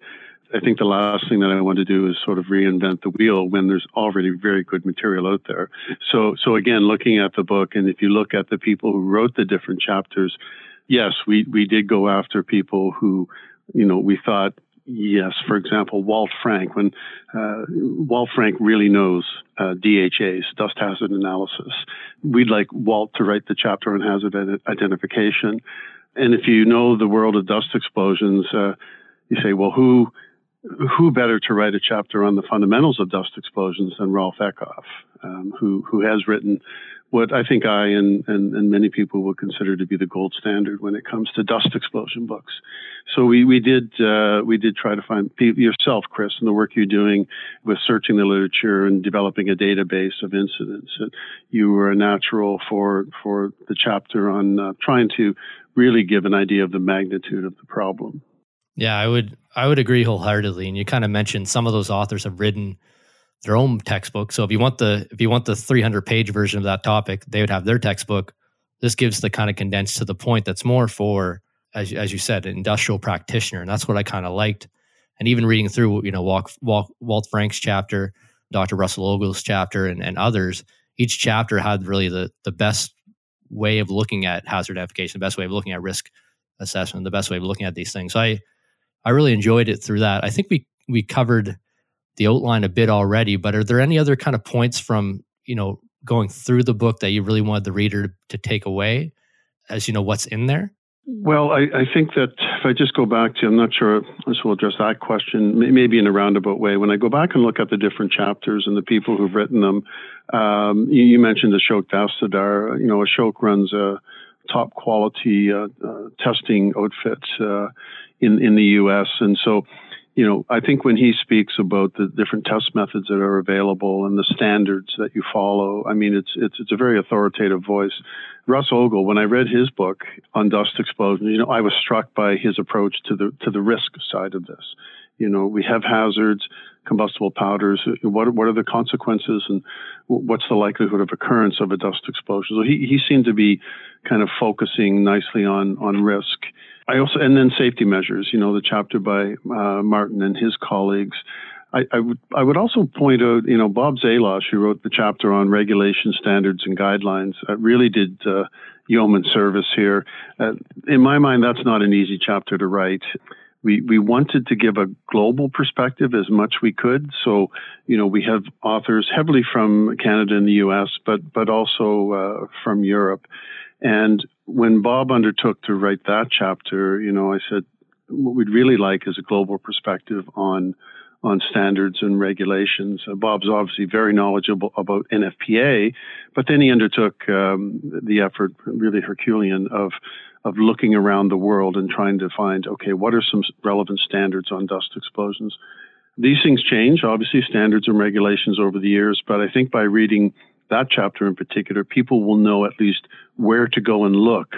I 0.54 0.60
think 0.60 0.78
the 0.78 0.84
last 0.84 1.28
thing 1.28 1.40
that 1.40 1.50
I 1.50 1.60
want 1.60 1.78
to 1.78 1.84
do 1.84 2.08
is 2.08 2.16
sort 2.24 2.38
of 2.38 2.46
reinvent 2.46 3.02
the 3.02 3.10
wheel 3.10 3.48
when 3.48 3.68
there's 3.68 3.86
already 3.94 4.30
very 4.30 4.64
good 4.64 4.84
material 4.84 5.28
out 5.28 5.42
there. 5.46 5.70
So, 6.10 6.34
so 6.42 6.56
again, 6.56 6.88
looking 6.88 7.20
at 7.20 7.36
the 7.36 7.44
book, 7.44 7.74
and 7.74 7.88
if 7.88 8.02
you 8.02 8.08
look 8.08 8.34
at 8.34 8.50
the 8.50 8.58
people 8.58 8.92
who 8.92 9.08
wrote 9.08 9.36
the 9.36 9.44
different 9.44 9.80
chapters, 9.80 10.36
yes, 10.88 11.12
we 11.26 11.46
we 11.50 11.66
did 11.66 11.86
go 11.86 12.08
after 12.08 12.42
people 12.42 12.90
who, 12.90 13.28
you 13.74 13.84
know, 13.84 13.98
we 13.98 14.18
thought, 14.24 14.54
yes, 14.84 15.32
for 15.46 15.56
example, 15.56 16.02
Walt 16.02 16.30
Frank, 16.42 16.74
when 16.74 16.92
uh, 17.34 17.64
Walt 17.68 18.30
Frank 18.34 18.56
really 18.60 18.88
knows 18.88 19.24
uh, 19.58 19.74
DHAs, 19.74 20.44
dust 20.56 20.74
hazard 20.76 21.10
analysis, 21.10 21.72
we'd 22.22 22.50
like 22.50 22.72
Walt 22.72 23.12
to 23.16 23.24
write 23.24 23.46
the 23.46 23.56
chapter 23.56 23.94
on 23.94 24.00
hazard 24.00 24.60
identification. 24.66 25.60
And 26.16 26.34
if 26.34 26.46
you 26.46 26.64
know 26.64 26.96
the 26.96 27.06
world 27.06 27.36
of 27.36 27.46
dust 27.46 27.68
explosions, 27.74 28.46
uh, 28.52 28.72
you 29.28 29.36
say, 29.42 29.52
well, 29.52 29.70
who 29.70 30.12
who 30.98 31.10
better 31.10 31.40
to 31.40 31.54
write 31.54 31.74
a 31.74 31.80
chapter 31.80 32.22
on 32.22 32.34
the 32.36 32.42
fundamentals 32.42 33.00
of 33.00 33.08
dust 33.08 33.30
explosions 33.38 33.94
than 33.98 34.12
Rolf 34.12 34.34
Eckhoff, 34.40 34.84
um, 35.22 35.54
who 35.58 35.82
who 35.88 36.02
has 36.02 36.28
written 36.28 36.60
what 37.10 37.32
I 37.32 37.42
think 37.42 37.66
I 37.66 37.86
and, 37.88 38.24
and, 38.28 38.54
and, 38.54 38.70
many 38.70 38.88
people 38.88 39.22
would 39.24 39.36
consider 39.36 39.76
to 39.76 39.84
be 39.84 39.96
the 39.96 40.06
gold 40.06 40.34
standard 40.38 40.80
when 40.80 40.94
it 40.94 41.04
comes 41.04 41.30
to 41.32 41.42
dust 41.42 41.68
explosion 41.74 42.26
books. 42.26 42.52
So 43.14 43.24
we, 43.24 43.44
we 43.44 43.58
did 43.58 43.92
uh, 44.00 44.42
we 44.44 44.56
did 44.56 44.76
try 44.76 44.94
to 44.94 45.02
find 45.02 45.30
yourself, 45.38 46.04
Chris, 46.08 46.32
and 46.38 46.46
the 46.46 46.52
work 46.52 46.70
you're 46.74 46.86
doing 46.86 47.26
with 47.64 47.78
searching 47.84 48.16
the 48.16 48.24
literature 48.24 48.86
and 48.86 49.02
developing 49.02 49.48
a 49.48 49.54
database 49.54 50.22
of 50.22 50.32
incidents. 50.32 50.90
You 51.50 51.72
were 51.72 51.90
a 51.90 51.96
natural 51.96 52.60
for 52.68 53.06
for 53.22 53.50
the 53.68 53.74
chapter 53.76 54.30
on 54.30 54.60
uh, 54.60 54.72
trying 54.80 55.08
to 55.16 55.34
really 55.74 56.04
give 56.04 56.24
an 56.24 56.34
idea 56.34 56.62
of 56.62 56.70
the 56.70 56.78
magnitude 56.78 57.44
of 57.44 57.56
the 57.56 57.66
problem. 57.66 58.22
Yeah, 58.76 58.96
I 58.96 59.08
would 59.08 59.36
I 59.56 59.66
would 59.66 59.78
agree 59.78 60.04
wholeheartedly. 60.04 60.68
And 60.68 60.76
you 60.76 60.84
kind 60.84 61.04
of 61.04 61.10
mentioned 61.10 61.48
some 61.48 61.66
of 61.66 61.72
those 61.72 61.90
authors 61.90 62.24
have 62.24 62.38
written 62.38 62.78
their 63.42 63.56
own 63.56 63.78
textbook. 63.80 64.32
So 64.32 64.44
if 64.44 64.50
you 64.50 64.58
want 64.58 64.78
the 64.78 65.06
if 65.10 65.20
you 65.20 65.30
want 65.30 65.44
the 65.44 65.56
300 65.56 66.02
page 66.02 66.30
version 66.30 66.58
of 66.58 66.64
that 66.64 66.82
topic, 66.82 67.24
they 67.26 67.40
would 67.40 67.50
have 67.50 67.64
their 67.64 67.78
textbook. 67.78 68.34
This 68.80 68.94
gives 68.94 69.20
the 69.20 69.30
kind 69.30 69.50
of 69.50 69.56
condensed 69.56 69.98
to 69.98 70.04
the 70.04 70.14
point 70.14 70.44
that's 70.44 70.64
more 70.64 70.88
for 70.88 71.42
as 71.74 71.92
as 71.92 72.12
you 72.12 72.18
said, 72.18 72.46
an 72.46 72.56
industrial 72.56 72.98
practitioner, 72.98 73.60
and 73.60 73.70
that's 73.70 73.86
what 73.86 73.96
I 73.96 74.02
kind 74.02 74.26
of 74.26 74.32
liked. 74.32 74.68
And 75.18 75.28
even 75.28 75.46
reading 75.46 75.68
through, 75.68 76.04
you 76.04 76.10
know, 76.10 76.22
Walt, 76.22 76.56
Walt, 76.62 76.94
Walt 77.00 77.28
Frank's 77.30 77.58
chapter, 77.58 78.12
Dr. 78.52 78.76
Russell 78.76 79.04
Ogle's 79.04 79.42
chapter, 79.42 79.86
and, 79.86 80.02
and 80.02 80.16
others, 80.16 80.64
each 80.98 81.18
chapter 81.18 81.58
had 81.58 81.86
really 81.86 82.08
the 82.08 82.30
the 82.44 82.52
best 82.52 82.94
way 83.50 83.78
of 83.78 83.90
looking 83.90 84.26
at 84.26 84.46
hazard 84.46 84.78
identification, 84.78 85.18
the 85.18 85.24
best 85.24 85.36
way 85.36 85.44
of 85.44 85.50
looking 85.50 85.72
at 85.72 85.82
risk 85.82 86.10
assessment, 86.60 87.04
the 87.04 87.10
best 87.10 87.30
way 87.30 87.36
of 87.36 87.42
looking 87.42 87.66
at 87.66 87.74
these 87.74 87.92
things. 87.92 88.12
So 88.12 88.20
I 88.20 88.40
I 89.04 89.10
really 89.10 89.32
enjoyed 89.32 89.68
it 89.68 89.82
through 89.82 90.00
that. 90.00 90.24
I 90.24 90.30
think 90.30 90.48
we 90.50 90.66
we 90.88 91.02
covered 91.02 91.56
the 92.20 92.26
outline 92.26 92.64
a 92.64 92.68
bit 92.68 92.90
already, 92.90 93.36
but 93.36 93.54
are 93.54 93.64
there 93.64 93.80
any 93.80 93.98
other 93.98 94.14
kind 94.14 94.34
of 94.34 94.44
points 94.44 94.78
from 94.78 95.24
you 95.46 95.54
know 95.54 95.80
going 96.04 96.28
through 96.28 96.62
the 96.62 96.74
book 96.74 97.00
that 97.00 97.10
you 97.10 97.22
really 97.22 97.40
wanted 97.40 97.64
the 97.64 97.72
reader 97.72 98.14
to 98.28 98.36
take 98.36 98.66
away 98.66 99.12
as 99.70 99.88
you 99.88 99.94
know 99.94 100.02
what's 100.02 100.26
in 100.26 100.44
there? 100.44 100.70
Well, 101.06 101.50
I, 101.50 101.60
I 101.74 101.84
think 101.92 102.10
that 102.16 102.34
if 102.36 102.66
I 102.66 102.74
just 102.74 102.92
go 102.92 103.06
back 103.06 103.36
to, 103.36 103.46
I'm 103.46 103.56
not 103.56 103.72
sure 103.72 104.02
this 104.26 104.44
will 104.44 104.52
address 104.52 104.74
that 104.78 105.00
question, 105.00 105.58
maybe 105.58 105.98
in 105.98 106.06
a 106.06 106.12
roundabout 106.12 106.60
way. 106.60 106.76
When 106.76 106.90
I 106.90 106.96
go 106.96 107.08
back 107.08 107.30
and 107.32 107.42
look 107.42 107.58
at 107.58 107.70
the 107.70 107.78
different 107.78 108.12
chapters 108.12 108.64
and 108.66 108.76
the 108.76 108.82
people 108.82 109.16
who've 109.16 109.34
written 109.34 109.62
them, 109.62 109.82
um, 110.38 110.88
you, 110.90 111.02
you, 111.02 111.18
mentioned 111.18 111.54
Ashok 111.54 111.84
Dastidar. 111.86 112.78
You 112.78 112.86
know, 112.86 113.02
Ashok 113.02 113.40
runs 113.40 113.72
a 113.72 113.98
top 114.52 114.74
quality 114.74 115.50
uh, 115.50 115.68
uh, 115.82 116.10
testing 116.22 116.74
outfit. 116.76 117.24
Uh, 117.40 117.68
in 118.20 118.42
in 118.42 118.54
the 118.54 118.62
U.S. 118.80 119.08
And 119.20 119.38
so, 119.42 119.62
you 120.20 120.26
know, 120.26 120.44
I 120.50 120.60
think 120.60 120.84
when 120.84 120.98
he 120.98 121.14
speaks 121.18 121.54
about 121.58 121.94
the 121.94 122.06
different 122.14 122.44
test 122.44 122.74
methods 122.74 123.06
that 123.08 123.14
are 123.14 123.38
available 123.38 124.04
and 124.04 124.18
the 124.18 124.34
standards 124.36 124.92
that 124.98 125.14
you 125.14 125.22
follow, 125.32 125.82
I 125.88 125.94
mean, 125.94 126.14
it's 126.14 126.32
it's 126.36 126.56
it's 126.60 126.72
a 126.72 126.76
very 126.76 126.98
authoritative 126.98 127.64
voice. 127.64 127.94
Russ 128.46 128.68
Ogle, 128.70 129.06
when 129.06 129.16
I 129.16 129.22
read 129.22 129.46
his 129.48 129.70
book 129.70 130.02
on 130.34 130.50
dust 130.50 130.72
explosion, 130.78 131.28
you 131.28 131.38
know, 131.38 131.46
I 131.46 131.62
was 131.62 131.72
struck 131.80 132.12
by 132.14 132.36
his 132.36 132.58
approach 132.58 132.96
to 133.06 133.16
the 133.16 133.32
to 133.44 133.50
the 133.50 133.62
risk 133.62 133.92
side 134.12 134.34
of 134.34 134.44
this. 134.44 134.74
You 135.16 135.30
know, 135.30 135.46
we 135.46 135.64
have 135.64 135.82
hazards, 135.84 136.46
combustible 136.84 137.30
powders. 137.30 137.80
What 138.02 138.34
what 138.34 138.46
are 138.46 138.52
the 138.52 138.62
consequences, 138.62 139.44
and 139.48 139.62
what's 140.06 140.44
the 140.50 140.54
likelihood 140.54 141.00
of 141.00 141.08
occurrence 141.14 141.62
of 141.62 141.72
a 141.72 141.78
dust 141.78 142.02
explosion? 142.06 142.58
So 142.58 142.62
he 142.62 142.86
he 142.86 142.98
seemed 143.08 143.24
to 143.24 143.32
be 143.32 143.62
kind 144.06 144.20
of 144.20 144.28
focusing 144.38 145.02
nicely 145.02 145.46
on 145.46 145.78
on 145.78 146.04
risk. 146.04 146.40
I 146.88 146.98
also, 146.98 147.20
and 147.20 147.36
then 147.36 147.50
safety 147.56 147.84
measures, 147.84 148.30
you 148.32 148.38
know, 148.38 148.54
the 148.54 148.62
chapter 148.62 148.98
by 148.98 149.34
uh, 149.50 149.82
Martin 149.82 150.22
and 150.22 150.36
his 150.36 150.56
colleagues. 150.60 151.16
I, 151.72 151.82
I, 151.92 152.00
would 152.00 152.18
I 152.34 152.42
would 152.42 152.56
also 152.56 152.88
point 152.96 153.22
out, 153.22 153.44
you 153.46 153.56
know, 153.56 153.68
Bob 153.68 153.96
Zalosh, 153.98 154.50
who 154.50 154.58
wrote 154.58 154.82
the 154.82 154.90
chapter 154.92 155.32
on 155.32 155.50
regulation 155.50 156.12
standards 156.18 156.64
and 156.66 156.76
guidelines, 156.76 157.34
uh, 157.48 157.56
really 157.56 157.88
did 157.88 158.20
uh, 158.26 158.44
yeoman 158.88 159.24
service 159.32 159.66
here. 159.76 160.04
Uh, 160.38 160.52
in 160.88 161.00
my 161.00 161.18
mind, 161.18 161.44
that's 161.44 161.64
not 161.64 161.82
an 161.82 161.92
easy 161.92 162.18
chapter 162.18 162.58
to 162.58 162.66
write. 162.66 163.02
We 163.62 163.82
we 163.82 163.98
wanted 163.98 164.46
to 164.48 164.56
give 164.56 164.78
a 164.78 164.86
global 165.06 165.48
perspective 165.48 166.12
as 166.14 166.28
much 166.30 166.56
we 166.62 166.72
could. 166.72 167.10
So, 167.24 167.48
you 167.86 167.96
know, 167.96 168.06
we 168.06 168.24
have 168.24 168.42
authors 168.62 169.08
heavily 169.14 169.42
from 169.52 169.96
Canada 170.02 170.36
and 170.36 170.48
the 170.48 170.60
U.S., 170.64 170.88
but 171.06 171.32
but 171.32 171.48
also 171.48 172.12
uh, 172.12 172.46
from 172.64 172.84
Europe. 172.84 173.26
And 173.82 174.26
when 174.52 174.82
Bob 174.82 175.10
undertook 175.10 175.62
to 175.62 175.74
write 175.74 176.04
that 176.04 176.26
chapter, 176.30 177.00
you 177.00 177.12
know, 177.12 177.32
I 177.32 177.38
said, 177.48 177.64
what 178.08 178.34
we'd 178.34 178.48
really 178.48 178.76
like 178.76 179.06
is 179.06 179.16
a 179.18 179.22
global 179.22 179.58
perspective 179.58 180.24
on 180.34 180.74
on 181.22 181.38
standards 181.50 181.98
and 182.00 182.18
regulations. 182.18 183.02
Uh, 183.06 183.14
Bob's 183.14 183.46
obviously 183.46 183.84
very 183.84 184.14
knowledgeable 184.14 184.72
about 184.74 185.06
NFPA, 185.12 185.92
but 186.34 186.46
then 186.48 186.62
he 186.62 186.72
undertook 186.72 187.28
um, 187.28 187.78
the 188.02 188.22
effort, 188.22 188.52
really 188.64 189.00
Herculean, 189.00 189.68
of 189.70 189.92
of 190.44 190.56
looking 190.56 190.94
around 190.94 191.28
the 191.28 191.36
world 191.36 191.76
and 191.76 191.90
trying 191.90 192.18
to 192.18 192.30
find, 192.34 192.66
okay, 192.66 192.94
what 192.94 193.14
are 193.14 193.22
some 193.22 193.42
relevant 193.62 194.00
standards 194.00 194.50
on 194.50 194.64
dust 194.64 194.92
explosions? 194.96 195.54
These 196.16 196.38
things 196.42 196.62
change, 196.62 197.04
obviously, 197.04 197.42
standards 197.46 197.86
and 197.88 197.98
regulations 197.98 198.58
over 198.58 198.78
the 198.78 198.88
years, 198.88 199.22
but 199.26 199.40
I 199.40 199.50
think 199.52 199.70
by 199.70 199.82
reading 199.82 200.32
that 200.70 200.88
chapter 200.90 201.26
in 201.26 201.36
particular, 201.36 201.84
people 201.84 202.24
will 202.24 202.36
know 202.36 202.64
at 202.64 202.72
least 202.80 203.06
where 203.36 203.68
to 203.68 203.80
go 203.80 204.04
and 204.04 204.16
look 204.16 204.54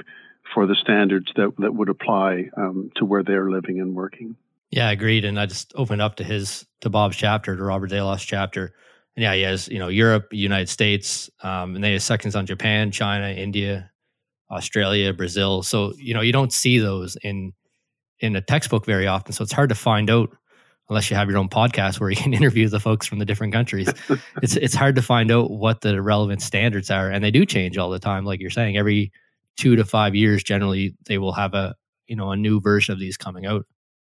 for 0.55 0.67
the 0.67 0.75
standards 0.75 1.33
that, 1.37 1.53
that 1.59 1.75
would 1.75 1.89
apply 1.89 2.51
um, 2.57 2.91
to 2.97 3.05
where 3.05 3.23
they're 3.23 3.51
living 3.51 3.81
and 3.81 3.95
working. 3.95 4.37
Yeah, 4.71 4.91
agreed. 4.91 5.25
And 5.25 5.39
I 5.39 5.47
just 5.47 5.73
opened 5.75 6.01
up 6.01 6.17
to 6.17 6.25
his 6.25 6.67
to 6.81 6.91
Bob's 6.91 7.17
chapter, 7.17 7.57
to 7.57 7.63
Robert 7.63 7.91
Zalosh's 7.91 8.25
chapter. 8.25 8.75
And 9.17 9.23
yeah, 9.23 9.35
he 9.35 9.43
has, 9.43 9.69
you 9.69 9.79
know, 9.79 9.89
Europe, 9.89 10.29
United 10.33 10.69
States, 10.69 11.31
um, 11.43 11.75
and 11.75 11.85
they 11.85 11.93
have 11.93 12.03
sections 12.03 12.35
on 12.35 12.47
Japan, 12.47 12.91
China, 12.91 13.29
India, 13.29 13.91
Australia, 14.51 15.13
Brazil. 15.13 15.63
So, 15.63 15.93
you 15.97 16.15
know, 16.15 16.23
you 16.23 16.33
don't 16.33 16.53
see 16.53 16.79
those 16.79 17.17
in 17.23 17.53
in 18.21 18.37
a 18.37 18.41
textbook 18.41 18.87
very 18.87 19.07
often. 19.07 19.33
So 19.33 19.43
it's 19.43 19.53
hard 19.53 19.69
to 19.69 19.75
find 19.75 20.09
out 20.09 20.35
unless 20.89 21.11
you 21.11 21.17
have 21.17 21.29
your 21.29 21.39
own 21.39 21.49
podcast 21.49 22.01
where 22.01 22.11
you 22.11 22.17
can 22.17 22.35
interview 22.41 22.69
the 22.69 22.81
folks 22.81 23.07
from 23.07 23.19
the 23.19 23.25
different 23.25 23.53
countries. 23.53 23.89
it's 24.43 24.57
it's 24.57 24.75
hard 24.75 24.97
to 24.97 25.03
find 25.03 25.31
out 25.31 25.51
what 25.51 25.81
the 25.81 26.01
relevant 26.03 26.43
standards 26.43 26.91
are, 26.91 27.11
and 27.11 27.23
they 27.23 27.31
do 27.31 27.47
change 27.47 27.79
all 27.79 27.91
the 27.91 27.99
time. 27.99 28.25
Like 28.25 28.41
you're 28.41 28.51
saying, 28.51 28.77
every 28.77 29.13
two 29.57 29.77
to 29.77 29.85
five 29.85 30.15
years, 30.15 30.43
generally, 30.43 30.95
they 31.07 31.19
will 31.19 31.33
have 31.33 31.55
a 31.55 31.75
you 32.07 32.17
know 32.17 32.31
a 32.31 32.37
new 32.37 32.61
version 32.61 32.93
of 32.93 32.99
these 32.99 33.17
coming 33.17 33.47
out. 33.47 33.67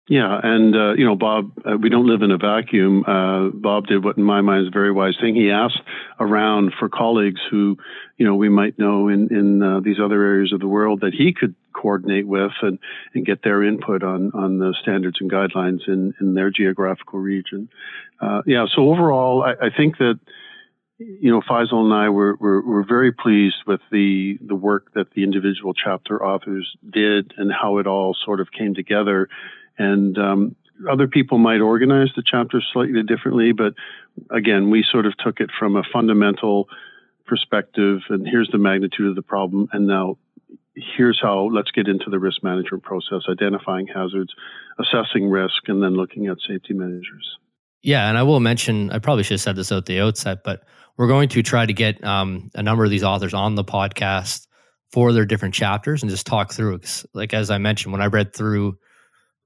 Yeah, 0.07 0.39
and 0.43 0.75
uh, 0.75 0.93
you 0.93 1.03
know, 1.03 1.15
Bob, 1.15 1.51
uh, 1.65 1.77
we 1.77 1.89
don't 1.89 2.05
live 2.05 2.21
in 2.21 2.29
a 2.29 2.37
vacuum. 2.37 3.03
Uh, 3.07 3.49
Bob 3.49 3.87
did 3.87 4.03
what, 4.03 4.17
in 4.17 4.23
my 4.23 4.41
mind, 4.41 4.61
is 4.61 4.67
a 4.67 4.71
very 4.71 4.91
wise 4.91 5.15
thing. 5.19 5.33
He 5.33 5.49
asked 5.49 5.81
around 6.19 6.73
for 6.77 6.89
colleagues 6.89 7.41
who, 7.49 7.77
you 8.17 8.25
know, 8.25 8.35
we 8.35 8.47
might 8.47 8.77
know 8.77 9.07
in 9.07 9.29
in 9.35 9.63
uh, 9.63 9.79
these 9.79 9.97
other 9.99 10.21
areas 10.23 10.53
of 10.53 10.59
the 10.59 10.67
world 10.67 11.01
that 11.01 11.13
he 11.15 11.33
could 11.33 11.55
coordinate 11.75 12.27
with 12.27 12.51
and 12.61 12.79
and 13.13 13.25
get 13.25 13.43
their 13.43 13.63
input 13.63 14.03
on 14.03 14.31
on 14.33 14.59
the 14.59 14.73
standards 14.81 15.17
and 15.19 15.31
guidelines 15.31 15.87
in 15.87 16.13
in 16.21 16.33
their 16.33 16.49
geographical 16.49 17.19
region. 17.19 17.69
Uh, 18.21 18.41
yeah, 18.45 18.65
so 18.73 18.89
overall, 18.89 19.43
I, 19.43 19.67
I 19.67 19.69
think 19.75 19.97
that 19.97 20.19
you 20.97 21.29
know, 21.29 21.41
Faisal 21.41 21.83
and 21.83 21.93
I 21.93 22.09
were, 22.09 22.35
were, 22.35 22.61
were 22.61 22.83
very 22.83 23.11
pleased 23.11 23.57
with 23.67 23.81
the 23.91 24.37
the 24.41 24.55
work 24.55 24.93
that 24.93 25.11
the 25.11 25.23
individual 25.23 25.73
chapter 25.73 26.23
authors 26.23 26.75
did 26.89 27.33
and 27.37 27.51
how 27.51 27.79
it 27.79 27.87
all 27.87 28.15
sort 28.25 28.39
of 28.39 28.51
came 28.51 28.73
together. 28.73 29.27
And 29.77 30.17
um, 30.17 30.55
other 30.89 31.07
people 31.07 31.37
might 31.37 31.59
organize 31.59 32.09
the 32.15 32.23
chapters 32.23 32.65
slightly 32.71 33.03
differently, 33.03 33.51
but 33.51 33.73
again, 34.31 34.69
we 34.69 34.85
sort 34.89 35.05
of 35.05 35.17
took 35.17 35.41
it 35.41 35.49
from 35.57 35.75
a 35.75 35.83
fundamental 35.91 36.69
perspective. 37.25 37.99
And 38.09 38.25
here's 38.25 38.49
the 38.49 38.57
magnitude 38.57 39.09
of 39.09 39.15
the 39.15 39.21
problem, 39.21 39.67
and 39.73 39.87
now 39.87 40.17
here's 40.75 41.19
how. 41.21 41.49
Let's 41.51 41.71
get 41.71 41.87
into 41.87 42.09
the 42.09 42.19
risk 42.19 42.43
management 42.43 42.83
process, 42.83 43.23
identifying 43.29 43.87
hazards, 43.87 44.33
assessing 44.79 45.29
risk, 45.29 45.67
and 45.67 45.81
then 45.81 45.95
looking 45.95 46.27
at 46.27 46.37
safety 46.47 46.73
measures. 46.73 47.37
Yeah, 47.81 48.09
and 48.09 48.17
I 48.17 48.23
will 48.23 48.39
mention, 48.39 48.91
I 48.91 48.99
probably 48.99 49.23
should 49.23 49.35
have 49.35 49.41
said 49.41 49.55
this 49.55 49.71
at 49.71 49.85
the 49.85 49.99
outset, 49.99 50.43
but 50.43 50.63
we're 50.97 51.07
going 51.07 51.29
to 51.29 51.43
try 51.43 51.65
to 51.65 51.73
get 51.73 52.03
um, 52.03 52.49
a 52.55 52.63
number 52.63 52.83
of 52.83 52.89
these 52.89 53.03
authors 53.03 53.33
on 53.33 53.55
the 53.55 53.63
podcast 53.63 54.47
for 54.91 55.11
their 55.11 55.25
different 55.25 55.53
chapters 55.53 56.01
and 56.01 56.09
just 56.09 56.25
talk 56.25 56.53
through. 56.53 56.79
Like 57.13 57.33
as 57.33 57.49
I 57.49 57.57
mentioned, 57.57 57.91
when 57.91 58.01
I 58.01 58.07
read 58.07 58.33
through 58.33 58.77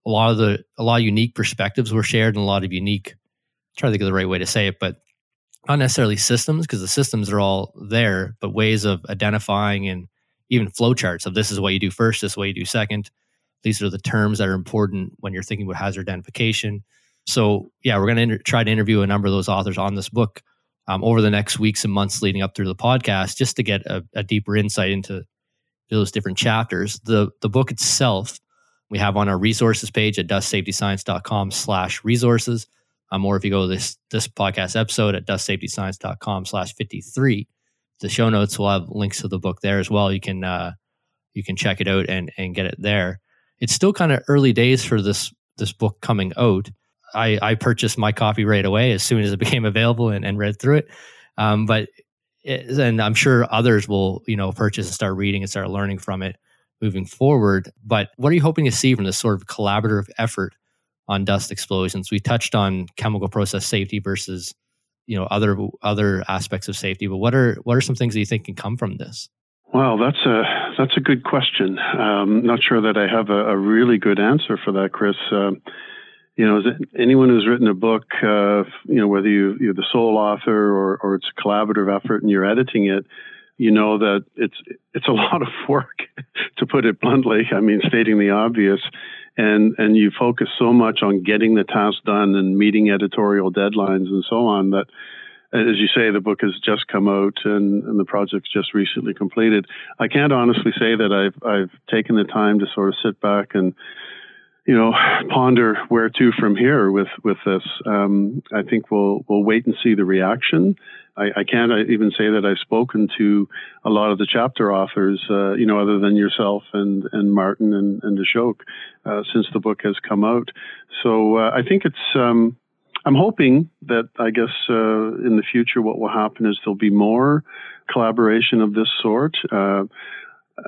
a 0.06 0.10
lot 0.10 0.32
of 0.32 0.38
the 0.38 0.64
a 0.78 0.84
lot 0.84 1.00
of 1.00 1.06
unique 1.06 1.36
perspectives 1.36 1.94
were 1.94 2.04
shared 2.04 2.36
and 2.36 2.44
a 2.44 2.46
lot 2.48 2.64
of 2.64 2.74
unique. 2.74 3.16
Trying 3.78 3.92
to 3.92 3.94
think 3.94 4.02
of 4.02 4.08
the 4.08 4.14
right 4.14 4.28
way 4.28 4.40
to 4.40 4.46
say 4.46 4.68
it, 4.68 4.80
but 4.80 4.98
not 5.68 5.80
necessarily 5.80 6.18
systems 6.18 6.66
because 6.66 6.82
the 6.82 6.88
systems 6.88 7.32
are 7.32 7.40
all 7.40 7.74
there, 7.90 8.36
but 8.42 8.54
ways 8.54 8.86
of 8.86 9.06
identifying 9.10 9.88
and 9.88 10.08
even 10.50 10.72
flowcharts 10.72 11.26
of 11.26 11.34
this 11.34 11.52
is 11.52 11.60
what 11.60 11.74
you 11.74 11.80
do 11.80 11.92
first, 11.92 12.22
this 12.22 12.34
is 12.34 12.38
what 12.38 12.48
you 12.48 12.54
do 12.54 12.66
second. 12.66 13.10
These 13.64 13.82
are 13.82 13.90
the 13.90 13.98
terms 13.98 14.38
that 14.38 14.48
are 14.48 14.54
important 14.54 15.14
when 15.18 15.34
you're 15.34 15.44
thinking 15.44 15.68
about 15.68 15.78
hazard 15.78 16.08
identification. 16.08 16.84
So 17.26 17.72
yeah, 17.84 17.98
we're 17.98 18.06
going 18.06 18.16
to 18.16 18.22
inter- 18.24 18.38
try 18.40 18.64
to 18.64 18.72
interview 18.72 19.02
a 19.02 19.08
number 19.08 19.28
of 19.28 19.34
those 19.34 19.50
authors 19.50 19.78
on 19.78 19.96
this 19.96 20.10
book 20.10 20.42
um, 20.88 21.04
over 21.04 21.22
the 21.22 21.30
next 21.30 21.60
weeks 21.60 21.84
and 21.84 21.94
months 21.94 22.22
leading 22.22 22.42
up 22.42 22.56
through 22.56 22.68
the 22.68 22.76
podcast, 22.76 23.36
just 23.36 23.56
to 23.58 23.64
get 23.64 23.86
a, 23.86 24.04
a 24.16 24.24
deeper 24.24 24.56
insight 24.56 24.92
into 24.92 25.24
those 25.90 26.12
different 26.12 26.38
chapters. 26.38 27.00
The 27.02 27.30
the 27.42 27.50
book 27.50 27.72
itself 27.72 28.40
we 28.90 28.98
have 28.98 29.16
on 29.18 29.30
our 29.30 29.38
resources 29.38 29.92
page 29.92 30.18
at 30.18 30.28
dustsafetyscience.com 30.28 31.52
slash 31.52 32.04
resources. 32.04 32.68
Um, 33.12 33.26
or 33.26 33.38
if 33.38 33.44
you 33.44 33.52
go 33.52 33.64
to 33.64 33.68
this 33.68 33.98
this 34.12 34.28
podcast 34.28 34.80
episode 34.80 35.16
at 35.16 35.28
dustsafetyscience.com 35.28 36.46
slash 36.46 36.74
53, 36.76 37.48
the 38.02 38.10
show 38.10 38.30
notes 38.30 38.58
will 38.58 38.70
have 38.70 38.90
links 38.90 39.22
to 39.22 39.28
the 39.28 39.40
book 39.40 39.62
there 39.62 39.80
as 39.80 39.90
well. 39.90 40.12
You 40.12 40.20
can 40.20 40.44
uh, 40.44 40.74
you 41.34 41.44
can 41.44 41.56
check 41.56 41.82
it 41.82 41.88
out 41.88 42.08
and 42.10 42.32
and 42.38 42.56
get 42.56 42.66
it 42.66 42.76
there. 42.78 43.20
It's 43.60 43.74
still 43.74 43.94
kind 43.94 44.12
of 44.12 44.24
early 44.28 44.54
days 44.54 44.84
for 44.84 45.02
this 45.02 45.34
this 45.58 45.74
book 45.74 46.02
coming 46.02 46.32
out. 46.38 46.70
I, 47.14 47.40
I 47.42 47.56
purchased 47.56 47.98
my 47.98 48.12
copy 48.12 48.46
right 48.46 48.66
away 48.66 48.92
as 48.92 49.04
soon 49.04 49.22
as 49.22 49.32
it 49.32 49.40
became 49.40 49.66
available 49.66 50.10
and, 50.10 50.26
and 50.26 50.38
read 50.38 50.60
through 50.60 50.78
it. 50.78 50.88
Um, 51.38 51.66
but 51.66 51.90
it, 52.44 52.70
and 52.80 53.02
I'm 53.02 53.14
sure 53.14 53.52
others 53.52 53.88
will, 53.88 54.24
you 54.28 54.36
know, 54.36 54.52
purchase 54.52 54.88
and 54.88 54.94
start 54.94 55.16
reading 55.16 55.44
and 55.44 55.50
start 55.50 55.70
learning 55.70 56.00
from 56.00 56.22
it 56.22 56.38
moving 56.82 57.06
forward. 57.06 57.72
But 57.86 58.10
what 58.18 58.30
are 58.30 58.36
you 58.36 58.42
hoping 58.42 58.66
to 58.66 58.72
see 58.72 58.96
from 58.96 59.04
this 59.04 59.18
sort 59.18 59.36
of 59.36 59.48
collaborative 59.48 60.10
effort 60.18 60.54
on 61.08 61.26
dust 61.26 61.52
explosions? 61.52 62.12
We 62.12 62.20
touched 62.20 62.56
on 62.56 62.88
chemical 62.96 63.28
process 63.28 63.66
safety 63.66 64.00
versus, 64.00 64.56
you 65.10 65.18
know, 65.18 65.26
other 65.26 65.58
other 65.82 66.24
aspects 66.28 66.68
of 66.68 66.76
safety. 66.76 67.08
But 67.08 67.18
what 67.18 67.34
are 67.34 67.56
what 67.64 67.76
are 67.76 67.82
some 67.82 67.96
things 67.96 68.14
that 68.14 68.20
you 68.20 68.28
think 68.28 68.46
can 68.46 68.54
come 68.54 68.78
from 68.78 68.98
this? 68.98 69.28
Well, 69.74 69.98
that's 69.98 70.24
a 70.24 70.44
that's 70.78 70.96
a 70.98 71.00
good 71.00 71.24
question. 71.24 71.80
Um, 71.80 72.46
not 72.46 72.60
sure 72.62 72.80
that 72.82 72.96
I 72.96 73.08
have 73.08 73.30
a, 73.30 73.50
a, 73.50 73.58
really 73.58 73.98
good 73.98 74.20
answer 74.20 74.58
for 74.64 74.72
that, 74.74 74.92
Chris. 74.94 75.16
Um, 75.32 75.62
you 76.36 76.46
know, 76.46 76.62
anyone 76.98 77.30
who's 77.30 77.48
written 77.48 77.68
a 77.68 77.74
book, 77.74 78.06
uh, 78.24 78.64
you 78.86 78.96
know, 78.96 79.08
whether 79.08 79.28
you, 79.28 79.58
you're 79.60 79.74
the 79.74 79.86
sole 79.92 80.16
author 80.16 80.72
or, 80.72 80.98
or 80.98 81.16
it's 81.16 81.28
a 81.36 81.42
collaborative 81.42 81.94
effort 81.94 82.22
and 82.22 82.32
you're 82.32 82.46
editing 82.46 82.86
it, 82.86 83.06
you 83.58 83.72
know 83.72 83.98
that 83.98 84.26
it's 84.36 84.56
it's 84.94 85.08
a 85.08 85.12
lot 85.24 85.42
of 85.42 85.50
work, 85.68 86.00
to 86.58 86.68
put 86.68 86.86
it 86.86 87.02
bluntly. 87.02 87.50
I 87.52 87.62
mean, 87.62 87.82
stating 87.88 88.20
the 88.20 88.30
obvious, 88.30 88.80
and 89.40 89.76
and 89.78 89.96
you 89.96 90.12
focus 90.12 90.50
so 90.60 90.74
much 90.74 91.00
on 91.02 91.24
getting 91.24 91.56
the 91.56 91.64
task 91.64 92.04
done 92.06 92.36
and 92.36 92.58
meeting 92.58 92.92
editorial 92.92 93.52
deadlines 93.52 94.08
and 94.08 94.24
so 94.30 94.46
on 94.48 94.72
that 94.72 94.86
as 95.52 95.78
you 95.78 95.88
say, 95.88 96.12
the 96.12 96.20
book 96.20 96.42
has 96.42 96.52
just 96.64 96.88
come 96.88 97.08
out 97.08 97.38
and, 97.44 97.84
and, 97.86 98.00
the 98.00 98.06
project's 98.06 98.54
just 98.54 98.76
recently 98.76 99.16
completed. 99.16 99.66
I 99.98 100.08
can't 100.08 100.32
honestly 100.32 100.72
say 100.74 100.96
that 100.96 101.12
I've 101.12 101.44
I've 101.44 101.72
taken 101.90 102.16
the 102.16 102.24
time 102.24 102.60
to 102.60 102.68
sort 102.76 102.90
of 102.90 102.96
sit 103.04 103.20
back 103.20 103.56
and 103.56 103.74
you 104.66 104.76
know, 104.76 104.92
ponder 105.30 105.76
where 105.90 106.10
to 106.10 106.32
from 106.40 106.56
here 106.56 106.92
with 106.92 107.08
with 107.24 107.38
this. 107.46 107.64
Um, 107.86 108.44
I 108.54 108.64
think 108.64 108.92
we'll 108.92 109.26
we'll 109.28 109.44
wait 109.44 109.66
and 109.66 109.76
see 109.84 109.96
the 109.96 110.06
reaction. 110.06 110.76
I, 111.18 111.42
I, 111.42 111.44
can't 111.44 111.72
even 111.90 112.12
say 112.12 112.30
that 112.30 112.46
I've 112.46 112.60
spoken 112.60 113.10
to 113.18 113.50
a 113.84 113.90
lot 113.90 114.12
of 114.12 114.20
the 114.20 114.28
chapter 114.32 114.72
authors, 114.72 115.22
uh, 115.30 115.54
you 115.54 115.66
know, 115.66 115.80
other 115.80 116.00
than 116.00 116.16
yourself 116.16 116.64
and 116.72 117.04
and 117.12 117.34
Martin 117.34 117.74
and, 117.74 118.02
and 118.04 118.18
Ashok, 118.18 118.62
uh, 119.06 119.24
since 119.34 119.48
the 119.52 119.60
book 119.60 119.82
has 119.84 119.98
come 120.08 120.24
out. 120.24 120.50
So 121.04 121.38
uh, 121.38 121.52
I 121.54 121.62
think 121.68 121.84
it's. 121.86 122.16
Um, 122.16 122.58
I'm 123.06 123.16
hoping 123.16 123.70
that 123.84 124.10
I 124.20 124.30
guess 124.30 124.52
uh, 124.70 125.16
in 125.26 125.38
the 125.38 125.44
future, 125.50 125.82
what 125.82 126.00
will 126.00 126.10
happen 126.10 126.46
is 126.46 126.60
there'll 126.64 126.76
be 126.76 126.90
more 126.90 127.44
collaboration 127.92 128.62
of 128.62 128.74
this 128.74 128.90
sort. 129.02 129.36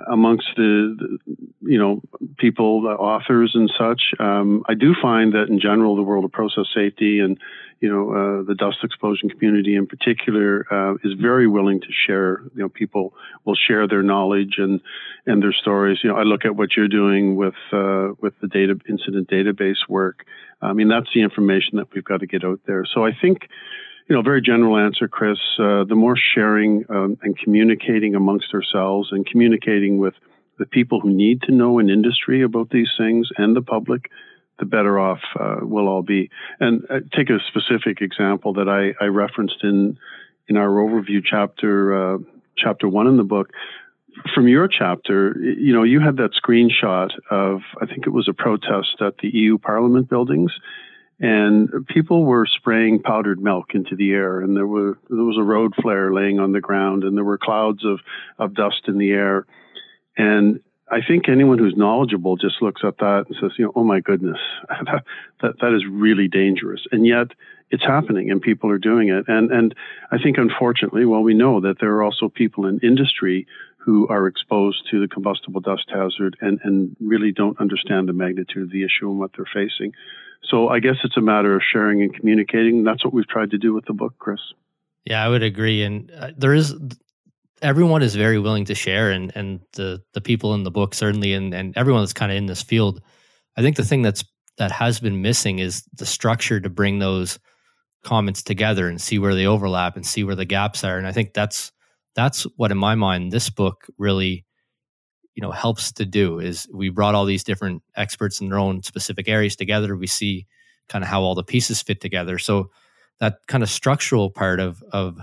Amongst 0.08 0.48
the, 0.56 0.96
the, 0.98 1.36
you 1.62 1.78
know 1.78 2.02
people, 2.38 2.82
the 2.82 2.90
authors 2.90 3.52
and 3.54 3.72
such. 3.78 4.02
Um, 4.20 4.64
I 4.68 4.74
do 4.74 4.94
find 5.02 5.34
that 5.34 5.48
in 5.50 5.60
general, 5.60 5.96
the 5.96 6.02
world 6.02 6.26
of 6.26 6.32
process 6.32 6.66
safety 6.74 7.20
and 7.20 7.38
you 7.80 7.90
know 7.90 8.12
uh, 8.12 8.44
the 8.44 8.56
dust 8.56 8.78
explosion 8.84 9.30
community 9.30 9.76
in 9.76 9.88
particular 9.88 10.66
uh, 10.72 10.96
is 11.04 11.14
very 11.20 11.48
willing 11.48 11.82
to 11.82 11.88
share. 12.06 12.42
You 12.56 12.64
know, 12.64 12.70
people 12.70 13.14
will 13.46 13.56
share 13.56 13.88
their 13.88 14.04
knowledge 14.04 14.56
and 14.58 14.82
and 15.26 15.42
their 15.42 15.54
stories. 15.54 16.00
You 16.04 16.10
know, 16.10 16.18
I 16.18 16.24
look 16.24 16.46
at 16.46 16.56
what 16.56 16.76
you're 16.76 16.88
doing 16.88 17.36
with 17.36 17.56
uh, 17.72 18.10
with 18.20 18.34
the 18.42 18.48
data 18.48 18.78
incident 18.90 19.30
database 19.30 19.88
work. 19.88 20.26
I 20.62 20.74
mean, 20.74 20.90
that's 20.90 21.10
the 21.14 21.22
information 21.22 21.78
that 21.78 21.88
we've 21.94 22.04
got 22.04 22.20
to 22.20 22.28
get 22.28 22.44
out 22.44 22.60
there. 22.68 22.86
So 22.86 23.04
I 23.06 23.12
think 23.20 23.48
you 24.12 24.18
know, 24.18 24.24
very 24.24 24.42
general 24.42 24.78
answer, 24.78 25.08
Chris. 25.08 25.38
Uh, 25.58 25.86
the 25.86 25.96
more 25.96 26.18
sharing 26.18 26.84
um, 26.90 27.18
and 27.22 27.38
communicating 27.38 28.14
amongst 28.14 28.54
ourselves 28.54 29.08
and 29.14 29.26
communicating 29.26 30.00
with 30.00 30.16
the 30.60 30.66
people 30.66 31.00
who 31.00 31.10
need 31.10 31.42
to 31.44 31.54
know 31.54 31.80
in 31.80 31.90
industry 31.90 32.42
about 32.42 32.72
these 32.72 32.90
things 32.98 33.30
and 33.38 33.56
the 33.56 33.62
public, 33.62 34.12
the 34.60 34.66
better 34.66 35.00
off 35.00 35.22
uh, 35.40 35.60
we'll 35.62 35.88
all 35.88 36.02
be. 36.02 36.30
And 36.60 36.84
uh, 36.90 37.00
take 37.16 37.30
a 37.30 37.40
specific 37.48 38.02
example 38.02 38.52
that 38.56 38.68
I, 38.68 39.02
I, 39.02 39.08
referenced 39.08 39.64
in 39.64 39.98
in 40.50 40.58
our 40.58 40.68
overview 40.68 41.24
chapter, 41.24 42.16
uh, 42.16 42.18
chapter 42.58 42.90
one 42.90 43.08
in 43.08 43.16
the 43.16 43.24
book. 43.24 43.52
From 44.36 44.50
your 44.50 44.68
chapter, 44.68 45.38
you 45.40 45.74
know, 45.74 45.84
you 45.84 46.02
had 46.02 46.18
that 46.18 46.32
screenshot 46.34 47.12
of 47.30 47.62
I 47.82 47.86
think 47.86 48.08
it 48.08 48.12
was 48.12 48.28
a 48.28 48.34
protest 48.34 48.98
at 49.00 49.20
the 49.20 49.30
EU 49.30 49.58
Parliament 49.58 50.10
buildings 50.10 50.52
and 51.22 51.86
people 51.88 52.26
were 52.26 52.48
spraying 52.48 53.00
powdered 53.00 53.40
milk 53.40 53.76
into 53.76 53.96
the 53.96 54.12
air 54.12 54.42
and 54.42 54.58
there 54.58 54.68
were 54.68 54.98
there 55.10 55.24
was 55.24 55.38
a 55.38 55.44
road 55.44 55.74
flare 55.82 56.12
laying 56.12 56.40
on 56.40 56.52
the 56.52 56.60
ground 56.60 57.04
and 57.04 57.16
there 57.16 57.24
were 57.24 57.38
clouds 57.38 57.86
of 57.86 58.00
of 58.40 58.54
dust 58.54 58.82
in 58.88 58.98
the 58.98 59.12
air 59.12 59.46
and 60.18 60.60
I 60.92 61.00
think 61.08 61.30
anyone 61.30 61.58
who's 61.58 61.78
knowledgeable 61.78 62.36
just 62.36 62.62
looks 62.62 62.82
at 62.84 62.98
that 62.98 63.26
and 63.30 63.38
says, 63.40 63.52
you 63.58 63.64
know, 63.64 63.72
oh 63.78 63.84
my 63.86 64.02
goodness, 64.02 64.40
that, 65.42 65.54
that, 65.62 65.74
is 65.74 65.86
really 65.90 66.28
dangerous. 66.28 66.82
And 66.92 67.08
yet 67.08 67.28
it's 67.70 67.84
happening 67.84 68.30
and 68.30 68.42
people 68.42 68.70
are 68.70 68.78
doing 68.78 69.08
it. 69.08 69.24
And, 69.30 69.52
and 69.52 69.74
I 70.12 70.18
think 70.22 70.38
unfortunately, 70.38 71.06
well, 71.06 71.22
we 71.22 71.34
know 71.34 71.62
that 71.62 71.80
there 71.80 71.92
are 71.92 72.04
also 72.04 72.28
people 72.28 72.66
in 72.66 72.80
industry 72.84 73.48
who 73.78 74.06
are 74.10 74.28
exposed 74.28 74.84
to 74.92 75.00
the 75.00 75.08
combustible 75.08 75.62
dust 75.62 75.86
hazard 75.88 76.36
and, 76.42 76.60
and 76.64 76.96
really 77.00 77.32
don't 77.32 77.60
understand 77.62 78.10
the 78.10 78.14
magnitude 78.14 78.64
of 78.64 78.72
the 78.72 78.84
issue 78.84 79.10
and 79.10 79.18
what 79.18 79.32
they're 79.36 79.46
facing. 79.52 79.94
So 80.44 80.70
I 80.70 80.80
guess 80.80 80.96
it's 81.04 81.18
a 81.18 81.22
matter 81.22 81.56
of 81.56 81.62
sharing 81.64 82.02
and 82.02 82.14
communicating. 82.14 82.84
That's 82.84 83.06
what 83.06 83.14
we've 83.14 83.28
tried 83.28 83.52
to 83.52 83.58
do 83.58 83.74
with 83.74 83.86
the 83.86 83.94
book, 83.94 84.16
Chris. 84.20 84.40
Yeah, 85.06 85.24
I 85.24 85.30
would 85.30 85.44
agree. 85.44 85.84
And 85.84 86.12
uh, 86.12 86.32
there 86.38 86.54
is 86.54 86.76
everyone 87.62 88.02
is 88.02 88.16
very 88.16 88.40
willing 88.40 88.66
to 88.66 88.76
share, 88.76 89.12
and 89.12 89.32
and 89.36 89.62
the 89.74 90.02
the 90.14 90.22
people 90.22 90.54
in 90.54 90.64
the 90.64 90.72
book 90.72 90.94
certainly, 90.94 91.34
and 91.34 91.54
and 91.54 91.76
everyone 91.78 92.02
that's 92.02 92.14
kind 92.14 92.32
of 92.32 92.38
in 92.38 92.48
this 92.48 92.62
field. 92.62 93.02
I 93.58 93.62
think 93.62 93.76
the 93.76 93.86
thing 93.86 94.02
that's 94.02 94.24
that 94.58 94.72
has 94.72 95.00
been 95.00 95.22
missing 95.22 95.60
is 95.60 95.84
the 95.94 96.06
structure 96.06 96.60
to 96.60 96.70
bring 96.70 97.00
those 97.00 97.40
comments 98.04 98.44
together 98.44 98.88
and 98.88 99.00
see 99.00 99.20
where 99.20 99.36
they 99.36 99.46
overlap 99.46 99.96
and 99.96 100.06
see 100.06 100.24
where 100.24 100.36
the 100.36 100.46
gaps 100.46 100.84
are. 100.84 100.98
And 100.98 101.08
I 101.08 101.12
think 101.12 101.34
that's 101.34 101.72
that's 102.16 102.44
what, 102.58 102.72
in 102.72 102.78
my 102.78 102.96
mind, 102.96 103.32
this 103.32 103.50
book 103.50 103.88
really 103.98 104.46
you 105.36 105.42
know 105.42 105.52
helps 105.52 105.92
to 105.94 106.06
do 106.06 106.40
is 106.40 106.68
we 106.74 106.90
brought 106.90 107.16
all 107.16 107.26
these 107.26 107.44
different 107.44 107.84
experts 107.96 108.42
in 108.42 108.50
their 108.50 108.60
own 108.60 108.84
specific 108.84 109.28
areas 109.28 109.56
together. 109.56 109.96
We 109.96 110.08
see 110.08 110.48
kind 110.90 111.04
of 111.04 111.10
how 111.10 111.22
all 111.22 111.36
the 111.36 111.44
pieces 111.44 111.82
fit 111.82 112.02
together. 112.02 112.38
So 112.38 112.70
that 113.20 113.36
kind 113.48 113.64
of 113.64 113.70
structural 113.70 114.30
part 114.30 114.60
of 114.60 114.84
of 114.92 115.18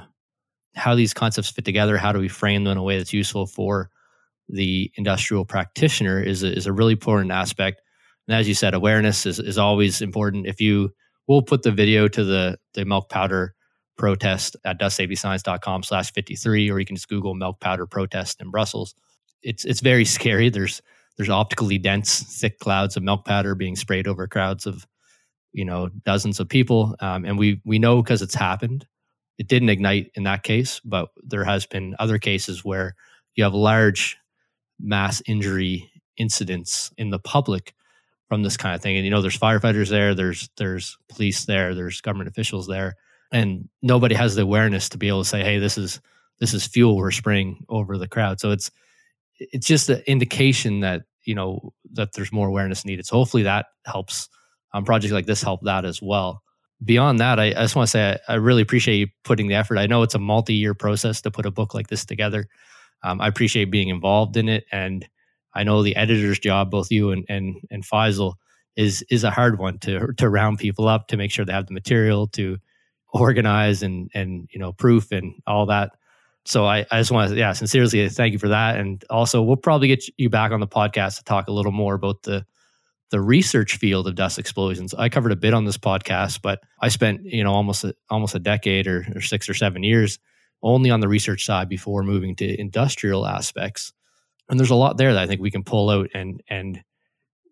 how 0.74 0.94
these 0.94 1.12
concepts 1.12 1.50
fit 1.50 1.64
together 1.64 1.96
how 1.96 2.12
do 2.12 2.20
we 2.20 2.28
frame 2.28 2.64
them 2.64 2.72
in 2.72 2.78
a 2.78 2.82
way 2.82 2.98
that's 2.98 3.12
useful 3.12 3.46
for 3.46 3.90
the 4.48 4.90
industrial 4.94 5.44
practitioner 5.44 6.20
is 6.20 6.42
a, 6.42 6.52
is 6.54 6.66
a 6.66 6.72
really 6.72 6.92
important 6.92 7.32
aspect. 7.32 7.82
And 8.26 8.36
as 8.36 8.48
you 8.48 8.54
said 8.54 8.74
awareness 8.74 9.26
is, 9.26 9.38
is 9.38 9.58
always 9.58 10.00
important. 10.00 10.46
If 10.46 10.60
you 10.60 10.90
we'll 11.26 11.42
put 11.42 11.62
the 11.62 11.72
video 11.72 12.08
to 12.08 12.24
the 12.24 12.58
the 12.74 12.84
milk 12.84 13.10
powder 13.10 13.54
protest 13.98 14.56
at 14.64 14.80
dustsafetyscience.com 14.80 15.82
slash 15.82 16.12
53, 16.12 16.70
or 16.70 16.78
you 16.78 16.86
can 16.86 16.96
just 16.96 17.08
Google 17.08 17.34
milk 17.34 17.60
powder 17.60 17.86
protest 17.86 18.40
in 18.40 18.50
Brussels. 18.50 18.94
It's, 19.42 19.64
it's 19.64 19.80
very 19.80 20.04
scary. 20.04 20.50
There's, 20.50 20.82
there's 21.16 21.30
optically 21.30 21.78
dense, 21.78 22.22
thick 22.22 22.58
clouds 22.58 22.96
of 22.96 23.02
milk 23.02 23.24
powder 23.24 23.54
being 23.54 23.76
sprayed 23.76 24.06
over 24.08 24.26
crowds 24.26 24.66
of, 24.66 24.86
you 25.52 25.64
know, 25.64 25.88
dozens 26.04 26.40
of 26.40 26.48
people. 26.48 26.94
Um, 27.00 27.24
and 27.24 27.38
we, 27.38 27.60
we 27.64 27.78
know 27.78 28.02
because 28.02 28.22
it's 28.22 28.34
happened. 28.34 28.86
It 29.38 29.48
didn't 29.48 29.68
ignite 29.68 30.10
in 30.14 30.24
that 30.24 30.42
case, 30.42 30.80
but 30.84 31.08
there 31.22 31.44
has 31.44 31.66
been 31.66 31.96
other 31.98 32.18
cases 32.18 32.64
where 32.64 32.94
you 33.34 33.44
have 33.44 33.54
large 33.54 34.16
mass 34.80 35.22
injury 35.26 35.90
incidents 36.16 36.92
in 36.98 37.10
the 37.10 37.18
public 37.18 37.74
from 38.28 38.42
this 38.42 38.56
kind 38.56 38.74
of 38.74 38.82
thing. 38.82 38.96
And 38.96 39.04
you 39.04 39.10
know, 39.10 39.22
there's 39.22 39.38
firefighters 39.38 39.88
there, 39.88 40.14
there's 40.14 40.50
there's 40.58 40.98
police 41.08 41.46
there, 41.46 41.74
there's 41.74 42.00
government 42.00 42.28
officials 42.28 42.66
there, 42.66 42.96
and 43.32 43.68
nobody 43.82 44.14
has 44.14 44.34
the 44.34 44.42
awareness 44.42 44.88
to 44.90 44.98
be 44.98 45.08
able 45.08 45.22
to 45.22 45.28
say, 45.28 45.42
"Hey, 45.42 45.58
this 45.58 45.78
is 45.78 46.00
this 46.40 46.54
is 46.54 46.66
fuel 46.66 46.96
we're 46.96 47.10
spraying 47.10 47.64
over 47.68 47.96
the 47.96 48.08
crowd." 48.08 48.40
So 48.40 48.50
it's 48.50 48.70
it's 49.38 49.66
just 49.66 49.88
an 49.88 50.02
indication 50.06 50.80
that 50.80 51.02
you 51.24 51.34
know 51.34 51.72
that 51.92 52.12
there's 52.12 52.32
more 52.32 52.48
awareness 52.48 52.84
needed. 52.84 53.06
So 53.06 53.16
hopefully 53.16 53.44
that 53.44 53.66
helps. 53.84 54.28
Um, 54.74 54.84
projects 54.84 55.14
like 55.14 55.24
this 55.24 55.42
help 55.42 55.62
that 55.62 55.86
as 55.86 56.02
well. 56.02 56.42
Beyond 56.84 57.20
that, 57.20 57.40
I, 57.40 57.46
I 57.46 57.52
just 57.62 57.74
want 57.74 57.86
to 57.86 57.90
say 57.90 58.18
I, 58.28 58.34
I, 58.34 58.36
really 58.36 58.60
appreciate 58.60 58.96
you 58.96 59.06
putting 59.24 59.48
the 59.48 59.54
effort. 59.54 59.78
I 59.78 59.86
know 59.86 60.02
it's 60.02 60.14
a 60.14 60.18
multi-year 60.18 60.74
process 60.74 61.22
to 61.22 61.30
put 61.30 61.46
a 61.46 61.50
book 61.50 61.72
like 61.72 61.86
this 61.86 62.04
together. 62.04 62.48
Um, 63.02 63.18
I 63.22 63.28
appreciate 63.28 63.70
being 63.70 63.88
involved 63.88 64.36
in 64.36 64.46
it, 64.50 64.66
and 64.70 65.08
I 65.54 65.64
know 65.64 65.82
the 65.82 65.96
editor's 65.96 66.38
job, 66.38 66.70
both 66.70 66.90
you 66.90 67.12
and 67.12 67.24
and 67.30 67.56
and 67.70 67.82
Faisal, 67.82 68.34
is 68.76 69.02
is 69.10 69.24
a 69.24 69.30
hard 69.30 69.58
one 69.58 69.78
to 69.80 70.12
to 70.18 70.28
round 70.28 70.58
people 70.58 70.86
up 70.86 71.08
to 71.08 71.16
make 71.16 71.30
sure 71.30 71.44
they 71.44 71.52
have 71.52 71.66
the 71.66 71.74
material 71.74 72.26
to 72.28 72.58
organize 73.12 73.82
and 73.82 74.10
and 74.14 74.48
you 74.52 74.58
know 74.58 74.72
proof 74.72 75.10
and 75.12 75.34
all 75.46 75.66
that. 75.66 75.92
So 76.48 76.64
I, 76.64 76.86
I 76.90 76.98
just 76.98 77.10
want 77.10 77.30
to 77.30 77.36
yeah 77.36 77.52
sincerely 77.52 78.08
thank 78.08 78.32
you 78.32 78.38
for 78.38 78.48
that, 78.48 78.78
and 78.78 79.04
also 79.10 79.42
we'll 79.42 79.56
probably 79.56 79.88
get 79.88 80.04
you 80.16 80.30
back 80.30 80.52
on 80.52 80.60
the 80.60 80.66
podcast 80.66 81.18
to 81.18 81.24
talk 81.24 81.48
a 81.48 81.52
little 81.52 81.72
more 81.72 81.94
about 81.94 82.22
the 82.22 82.44
the 83.10 83.20
research 83.20 83.76
field 83.76 84.06
of 84.06 84.14
dust 84.14 84.38
explosions. 84.38 84.94
I 84.94 85.08
covered 85.08 85.32
a 85.32 85.36
bit 85.36 85.54
on 85.54 85.64
this 85.64 85.78
podcast, 85.78 86.42
but 86.42 86.60
I 86.80 86.88
spent 86.88 87.24
you 87.24 87.44
know 87.44 87.52
almost 87.52 87.84
a, 87.84 87.94
almost 88.10 88.34
a 88.34 88.38
decade 88.38 88.86
or, 88.86 89.06
or 89.14 89.20
six 89.20 89.48
or 89.48 89.54
seven 89.54 89.82
years 89.82 90.18
only 90.62 90.90
on 90.90 91.00
the 91.00 91.08
research 91.08 91.44
side 91.44 91.68
before 91.68 92.02
moving 92.02 92.34
to 92.36 92.60
industrial 92.60 93.26
aspects 93.26 93.92
and 94.48 94.58
there's 94.58 94.70
a 94.70 94.74
lot 94.74 94.96
there 94.96 95.12
that 95.14 95.22
I 95.22 95.26
think 95.26 95.40
we 95.40 95.50
can 95.50 95.64
pull 95.64 95.90
out 95.90 96.08
and 96.14 96.42
and 96.48 96.82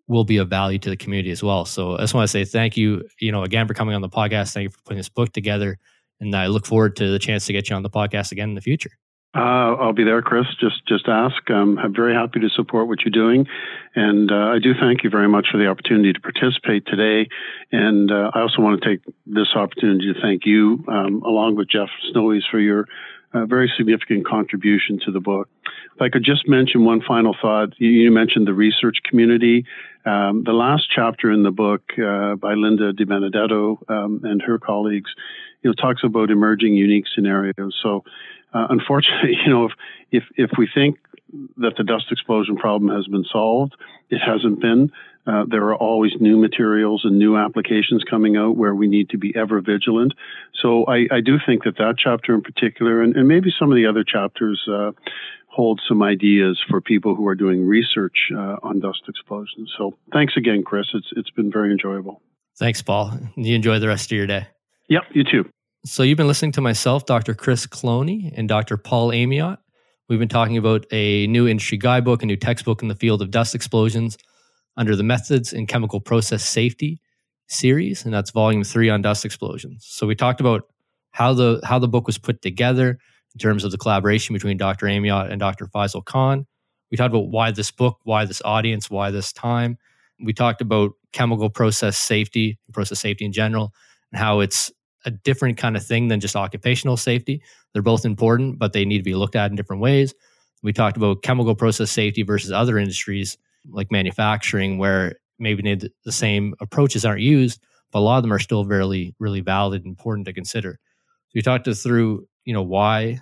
will 0.07 0.23
be 0.23 0.37
of 0.37 0.49
value 0.49 0.79
to 0.79 0.89
the 0.89 0.97
community 0.97 1.31
as 1.31 1.43
well. 1.43 1.65
So 1.65 1.95
I 1.97 2.01
just 2.01 2.13
want 2.13 2.23
to 2.23 2.31
say 2.31 2.45
thank 2.45 2.77
you, 2.77 3.03
you 3.19 3.31
know, 3.31 3.43
again 3.43 3.67
for 3.67 3.73
coming 3.73 3.93
on 3.93 4.01
the 4.01 4.09
podcast. 4.09 4.53
Thank 4.53 4.63
you 4.63 4.69
for 4.69 4.81
putting 4.83 4.97
this 4.97 5.09
book 5.09 5.33
together, 5.33 5.77
and 6.19 6.35
I 6.35 6.47
look 6.47 6.65
forward 6.65 6.95
to 6.97 7.11
the 7.11 7.19
chance 7.19 7.45
to 7.47 7.53
get 7.53 7.69
you 7.69 7.75
on 7.75 7.83
the 7.83 7.89
podcast 7.89 8.31
again 8.31 8.49
in 8.49 8.55
the 8.55 8.61
future. 8.61 8.91
Uh, 9.35 9.75
I'll 9.75 9.93
be 9.93 10.03
there, 10.03 10.21
Chris. 10.21 10.45
Just 10.59 10.85
just 10.87 11.07
ask. 11.07 11.49
Um, 11.51 11.77
I'm 11.77 11.93
very 11.93 12.13
happy 12.13 12.39
to 12.39 12.49
support 12.49 12.87
what 12.87 12.99
you're 13.01 13.11
doing, 13.11 13.45
and 13.93 14.31
uh, 14.31 14.53
I 14.55 14.59
do 14.59 14.73
thank 14.79 15.03
you 15.03 15.09
very 15.09 15.27
much 15.27 15.47
for 15.51 15.57
the 15.57 15.67
opportunity 15.67 16.13
to 16.13 16.19
participate 16.19 16.87
today. 16.87 17.29
And 17.71 18.11
uh, 18.11 18.31
I 18.33 18.41
also 18.41 18.61
want 18.61 18.81
to 18.81 18.89
take 18.89 19.01
this 19.27 19.49
opportunity 19.53 20.11
to 20.11 20.19
thank 20.21 20.45
you, 20.45 20.83
um, 20.87 21.21
along 21.23 21.55
with 21.55 21.69
Jeff 21.69 21.89
Snowies, 22.11 22.49
for 22.49 22.59
your 22.59 22.87
a 23.33 23.45
very 23.45 23.71
significant 23.77 24.25
contribution 24.25 24.99
to 25.05 25.11
the 25.11 25.19
book. 25.19 25.49
If 25.95 26.01
I 26.01 26.09
could 26.09 26.23
just 26.23 26.47
mention 26.47 26.85
one 26.85 27.01
final 27.05 27.35
thought, 27.39 27.69
you 27.77 28.11
mentioned 28.11 28.47
the 28.47 28.53
research 28.53 28.97
community. 29.07 29.65
Um, 30.05 30.43
the 30.45 30.53
last 30.53 30.87
chapter 30.93 31.31
in 31.31 31.43
the 31.43 31.51
book 31.51 31.81
uh, 31.97 32.35
by 32.35 32.53
Linda 32.53 32.93
Di 32.93 33.03
Benedetto 33.03 33.79
um, 33.89 34.21
and 34.23 34.41
her 34.41 34.57
colleagues, 34.57 35.11
you 35.63 35.69
know, 35.69 35.73
talks 35.73 36.03
about 36.03 36.29
emerging 36.29 36.75
unique 36.75 37.05
scenarios. 37.13 37.77
So, 37.81 38.03
uh, 38.53 38.67
unfortunately, 38.69 39.37
you 39.45 39.51
know, 39.51 39.65
if, 39.65 39.71
if 40.11 40.23
if 40.35 40.49
we 40.57 40.67
think 40.73 40.97
that 41.57 41.73
the 41.77 41.83
dust 41.83 42.05
explosion 42.11 42.55
problem 42.55 42.95
has 42.95 43.07
been 43.07 43.25
solved, 43.31 43.75
it 44.09 44.19
hasn't 44.19 44.61
been. 44.61 44.91
Uh, 45.25 45.43
there 45.45 45.63
are 45.65 45.75
always 45.75 46.13
new 46.21 46.37
materials 46.37 47.01
and 47.03 47.19
new 47.19 47.35
applications 47.35 48.01
coming 48.09 48.37
out 48.37 48.55
where 48.55 48.73
we 48.73 48.87
need 48.87 49.09
to 49.09 49.17
be 49.17 49.35
ever 49.35 49.59
vigilant. 49.59 50.13
So 50.61 50.85
I, 50.85 51.05
I 51.11 51.19
do 51.19 51.37
think 51.45 51.65
that 51.65 51.77
that 51.79 51.95
chapter 51.97 52.33
in 52.33 52.41
particular, 52.41 53.01
and, 53.01 53.13
and 53.13 53.27
maybe 53.27 53.51
some 53.59 53.69
of 53.69 53.75
the 53.75 53.87
other 53.87 54.05
chapters, 54.05 54.65
uh, 54.71 54.91
hold 55.47 55.81
some 55.87 56.01
ideas 56.01 56.59
for 56.69 56.79
people 56.79 57.15
who 57.15 57.27
are 57.27 57.35
doing 57.35 57.65
research 57.65 58.29
uh, 58.33 58.57
on 58.63 58.79
dust 58.79 59.01
explosions. 59.09 59.73
So 59.77 59.97
thanks 60.13 60.37
again, 60.37 60.63
Chris. 60.63 60.85
It's 60.93 61.07
it's 61.17 61.31
been 61.31 61.51
very 61.51 61.71
enjoyable. 61.71 62.21
Thanks, 62.57 62.81
Paul. 62.81 63.19
You 63.35 63.55
enjoy 63.55 63.79
the 63.79 63.87
rest 63.87 64.11
of 64.11 64.17
your 64.17 64.27
day. 64.27 64.47
Yep, 64.89 65.03
you 65.13 65.23
too. 65.23 65.49
So 65.85 66.03
you've 66.03 66.17
been 66.17 66.27
listening 66.27 66.51
to 66.53 66.61
myself, 66.61 67.05
Dr. 67.05 67.33
Chris 67.33 67.65
Cloney, 67.67 68.31
and 68.35 68.47
Dr. 68.47 68.77
Paul 68.77 69.09
Amyotte. 69.11 69.57
We've 70.09 70.19
been 70.19 70.29
talking 70.29 70.57
about 70.57 70.85
a 70.91 71.27
new 71.27 71.47
industry 71.47 71.77
guidebook, 71.77 72.23
a 72.23 72.25
new 72.25 72.37
textbook 72.37 72.81
in 72.81 72.87
the 72.87 72.95
field 72.95 73.21
of 73.21 73.31
dust 73.31 73.53
explosions 73.53 74.17
under 74.77 74.95
the 74.95 75.03
Methods 75.03 75.51
in 75.51 75.67
Chemical 75.67 75.99
Process 75.99 76.43
Safety 76.47 77.01
series, 77.49 78.05
and 78.05 78.13
that's 78.13 78.31
volume 78.31 78.63
three 78.63 78.89
on 78.89 79.01
dust 79.01 79.25
explosions. 79.25 79.85
So 79.87 80.07
we 80.07 80.15
talked 80.15 80.39
about 80.39 80.63
how 81.11 81.33
the 81.33 81.59
how 81.63 81.79
the 81.79 81.87
book 81.87 82.07
was 82.07 82.17
put 82.17 82.41
together 82.41 82.89
in 82.89 83.39
terms 83.39 83.63
of 83.63 83.71
the 83.71 83.77
collaboration 83.77 84.33
between 84.33 84.57
Dr. 84.57 84.85
Amyotte 84.85 85.31
and 85.31 85.39
Dr. 85.39 85.67
Faisal 85.67 86.03
Khan. 86.03 86.45
We 86.91 86.97
talked 86.97 87.13
about 87.13 87.29
why 87.29 87.51
this 87.51 87.71
book, 87.71 87.97
why 88.03 88.25
this 88.25 88.41
audience, 88.45 88.89
why 88.89 89.11
this 89.11 89.33
time. 89.33 89.77
We 90.23 90.33
talked 90.33 90.61
about 90.61 90.91
chemical 91.11 91.49
process 91.49 91.97
safety, 91.97 92.57
process 92.73 92.99
safety 92.99 93.25
in 93.25 93.33
general, 93.33 93.73
and 94.11 94.19
how 94.19 94.39
it's 94.39 94.71
a 95.05 95.11
different 95.11 95.57
kind 95.57 95.77
of 95.77 95.85
thing 95.85 96.07
than 96.07 96.19
just 96.19 96.35
occupational 96.35 96.97
safety. 96.97 97.41
They're 97.73 97.81
both 97.81 98.05
important, 98.05 98.59
but 98.59 98.73
they 98.73 98.85
need 98.85 98.97
to 98.97 99.03
be 99.03 99.15
looked 99.15 99.35
at 99.35 99.49
in 99.49 99.55
different 99.55 99.81
ways. 99.81 100.13
We 100.63 100.73
talked 100.73 100.97
about 100.97 101.21
chemical 101.21 101.55
process 101.55 101.91
safety 101.91 102.23
versus 102.23 102.51
other 102.51 102.77
industries 102.77 103.37
like 103.69 103.91
manufacturing 103.91 104.77
where 104.77 105.15
maybe 105.39 105.61
the 106.03 106.11
same 106.11 106.55
approaches 106.59 107.05
aren't 107.05 107.21
used, 107.21 107.61
but 107.91 107.99
a 107.99 108.01
lot 108.01 108.17
of 108.17 108.23
them 108.23 108.33
are 108.33 108.39
still 108.39 108.65
really, 108.65 109.15
really 109.19 109.41
valid 109.41 109.83
and 109.83 109.91
important 109.91 110.25
to 110.25 110.33
consider. 110.33 110.79
So 111.27 111.31
we 111.35 111.41
talked 111.41 111.69
through, 111.75 112.27
you 112.45 112.53
know, 112.53 112.63
why, 112.63 113.19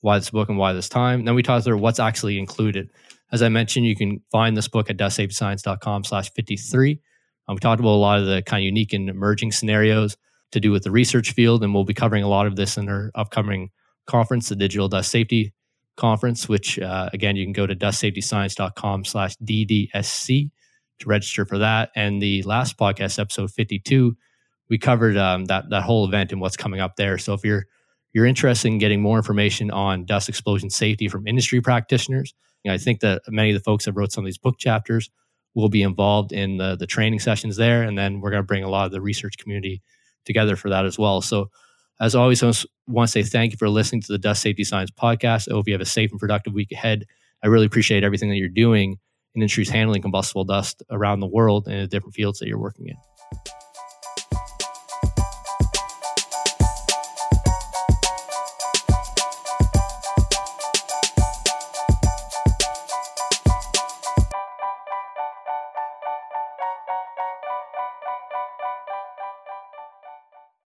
why 0.00 0.18
this 0.18 0.30
book 0.30 0.48
and 0.48 0.58
why 0.58 0.72
this 0.72 0.88
time. 0.88 1.24
Then 1.24 1.34
we 1.34 1.42
talked 1.42 1.64
through 1.64 1.78
what's 1.78 1.98
actually 1.98 2.38
included. 2.38 2.90
As 3.32 3.42
I 3.42 3.48
mentioned, 3.48 3.86
you 3.86 3.96
can 3.96 4.22
find 4.30 4.56
this 4.56 4.68
book 4.68 4.88
at 4.88 4.96
dustsafetyscience.com 4.96 6.04
slash 6.04 6.30
53. 6.32 7.00
Um, 7.48 7.56
we 7.56 7.60
talked 7.60 7.80
about 7.80 7.90
a 7.90 7.96
lot 7.96 8.20
of 8.20 8.26
the 8.26 8.42
kind 8.42 8.60
of 8.60 8.64
unique 8.64 8.92
and 8.92 9.08
emerging 9.08 9.52
scenarios 9.52 10.16
to 10.52 10.60
do 10.60 10.70
with 10.70 10.84
the 10.84 10.90
research 10.90 11.32
field, 11.32 11.62
and 11.62 11.74
we'll 11.74 11.84
be 11.84 11.94
covering 11.94 12.24
a 12.24 12.28
lot 12.28 12.46
of 12.46 12.56
this 12.56 12.76
in 12.76 12.88
our 12.88 13.10
upcoming 13.14 13.70
conference, 14.06 14.48
the 14.48 14.56
Digital 14.56 14.88
Dust 14.88 15.10
Safety 15.10 15.52
conference, 15.96 16.48
which 16.48 16.78
uh, 16.78 17.10
again, 17.12 17.36
you 17.36 17.44
can 17.44 17.52
go 17.52 17.66
to 17.66 17.76
dustsafetyscience.com 17.76 19.04
slash 19.04 19.36
DDSC 19.38 20.50
to 21.00 21.08
register 21.08 21.44
for 21.44 21.58
that. 21.58 21.90
And 21.94 22.22
the 22.22 22.42
last 22.44 22.78
podcast, 22.78 23.18
episode 23.18 23.50
52, 23.50 24.16
we 24.70 24.78
covered 24.78 25.16
um, 25.16 25.46
that, 25.46 25.68
that 25.70 25.82
whole 25.82 26.06
event 26.06 26.32
and 26.32 26.40
what's 26.40 26.56
coming 26.56 26.80
up 26.80 26.96
there. 26.96 27.18
So 27.18 27.34
if 27.34 27.44
you're, 27.44 27.64
you're 28.12 28.26
interested 28.26 28.68
in 28.68 28.78
getting 28.78 29.02
more 29.02 29.18
information 29.18 29.70
on 29.70 30.06
dust 30.06 30.28
explosion 30.28 30.70
safety 30.70 31.08
from 31.08 31.26
industry 31.26 31.60
practitioners, 31.60 32.32
you 32.64 32.70
know, 32.70 32.74
I 32.74 32.78
think 32.78 33.00
that 33.00 33.22
many 33.28 33.50
of 33.50 33.56
the 33.56 33.64
folks 33.64 33.84
that 33.84 33.92
wrote 33.92 34.12
some 34.12 34.24
of 34.24 34.26
these 34.26 34.38
book 34.38 34.58
chapters 34.58 35.10
will 35.54 35.68
be 35.68 35.82
involved 35.82 36.32
in 36.32 36.56
the, 36.56 36.76
the 36.76 36.86
training 36.86 37.18
sessions 37.18 37.56
there. 37.56 37.82
And 37.82 37.98
then 37.98 38.20
we're 38.20 38.30
going 38.30 38.42
to 38.42 38.46
bring 38.46 38.64
a 38.64 38.68
lot 38.68 38.86
of 38.86 38.92
the 38.92 39.00
research 39.00 39.38
community 39.38 39.82
together 40.28 40.54
for 40.54 40.70
that 40.70 40.86
as 40.86 40.96
well. 40.96 41.20
So 41.20 41.50
as 42.00 42.14
always, 42.14 42.42
I 42.44 42.52
want 42.86 43.08
to 43.08 43.12
say 43.12 43.24
thank 43.24 43.50
you 43.50 43.58
for 43.58 43.68
listening 43.68 44.02
to 44.02 44.12
the 44.12 44.18
Dust 44.18 44.40
Safety 44.40 44.62
Science 44.62 44.92
podcast. 44.92 45.50
I 45.50 45.54
hope 45.54 45.66
you 45.66 45.74
have 45.74 45.80
a 45.80 45.86
safe 45.86 46.12
and 46.12 46.20
productive 46.20 46.54
week 46.54 46.70
ahead. 46.70 47.04
I 47.42 47.48
really 47.48 47.66
appreciate 47.66 48.04
everything 48.04 48.28
that 48.28 48.36
you're 48.36 48.48
doing 48.48 48.98
in 49.34 49.42
industries 49.42 49.68
handling 49.68 50.02
combustible 50.02 50.44
dust 50.44 50.82
around 50.90 51.18
the 51.18 51.26
world 51.26 51.66
and 51.66 51.74
in 51.74 51.80
the 51.80 51.88
different 51.88 52.14
fields 52.14 52.38
that 52.38 52.46
you're 52.46 52.60
working 52.60 52.86
in. 52.86 52.96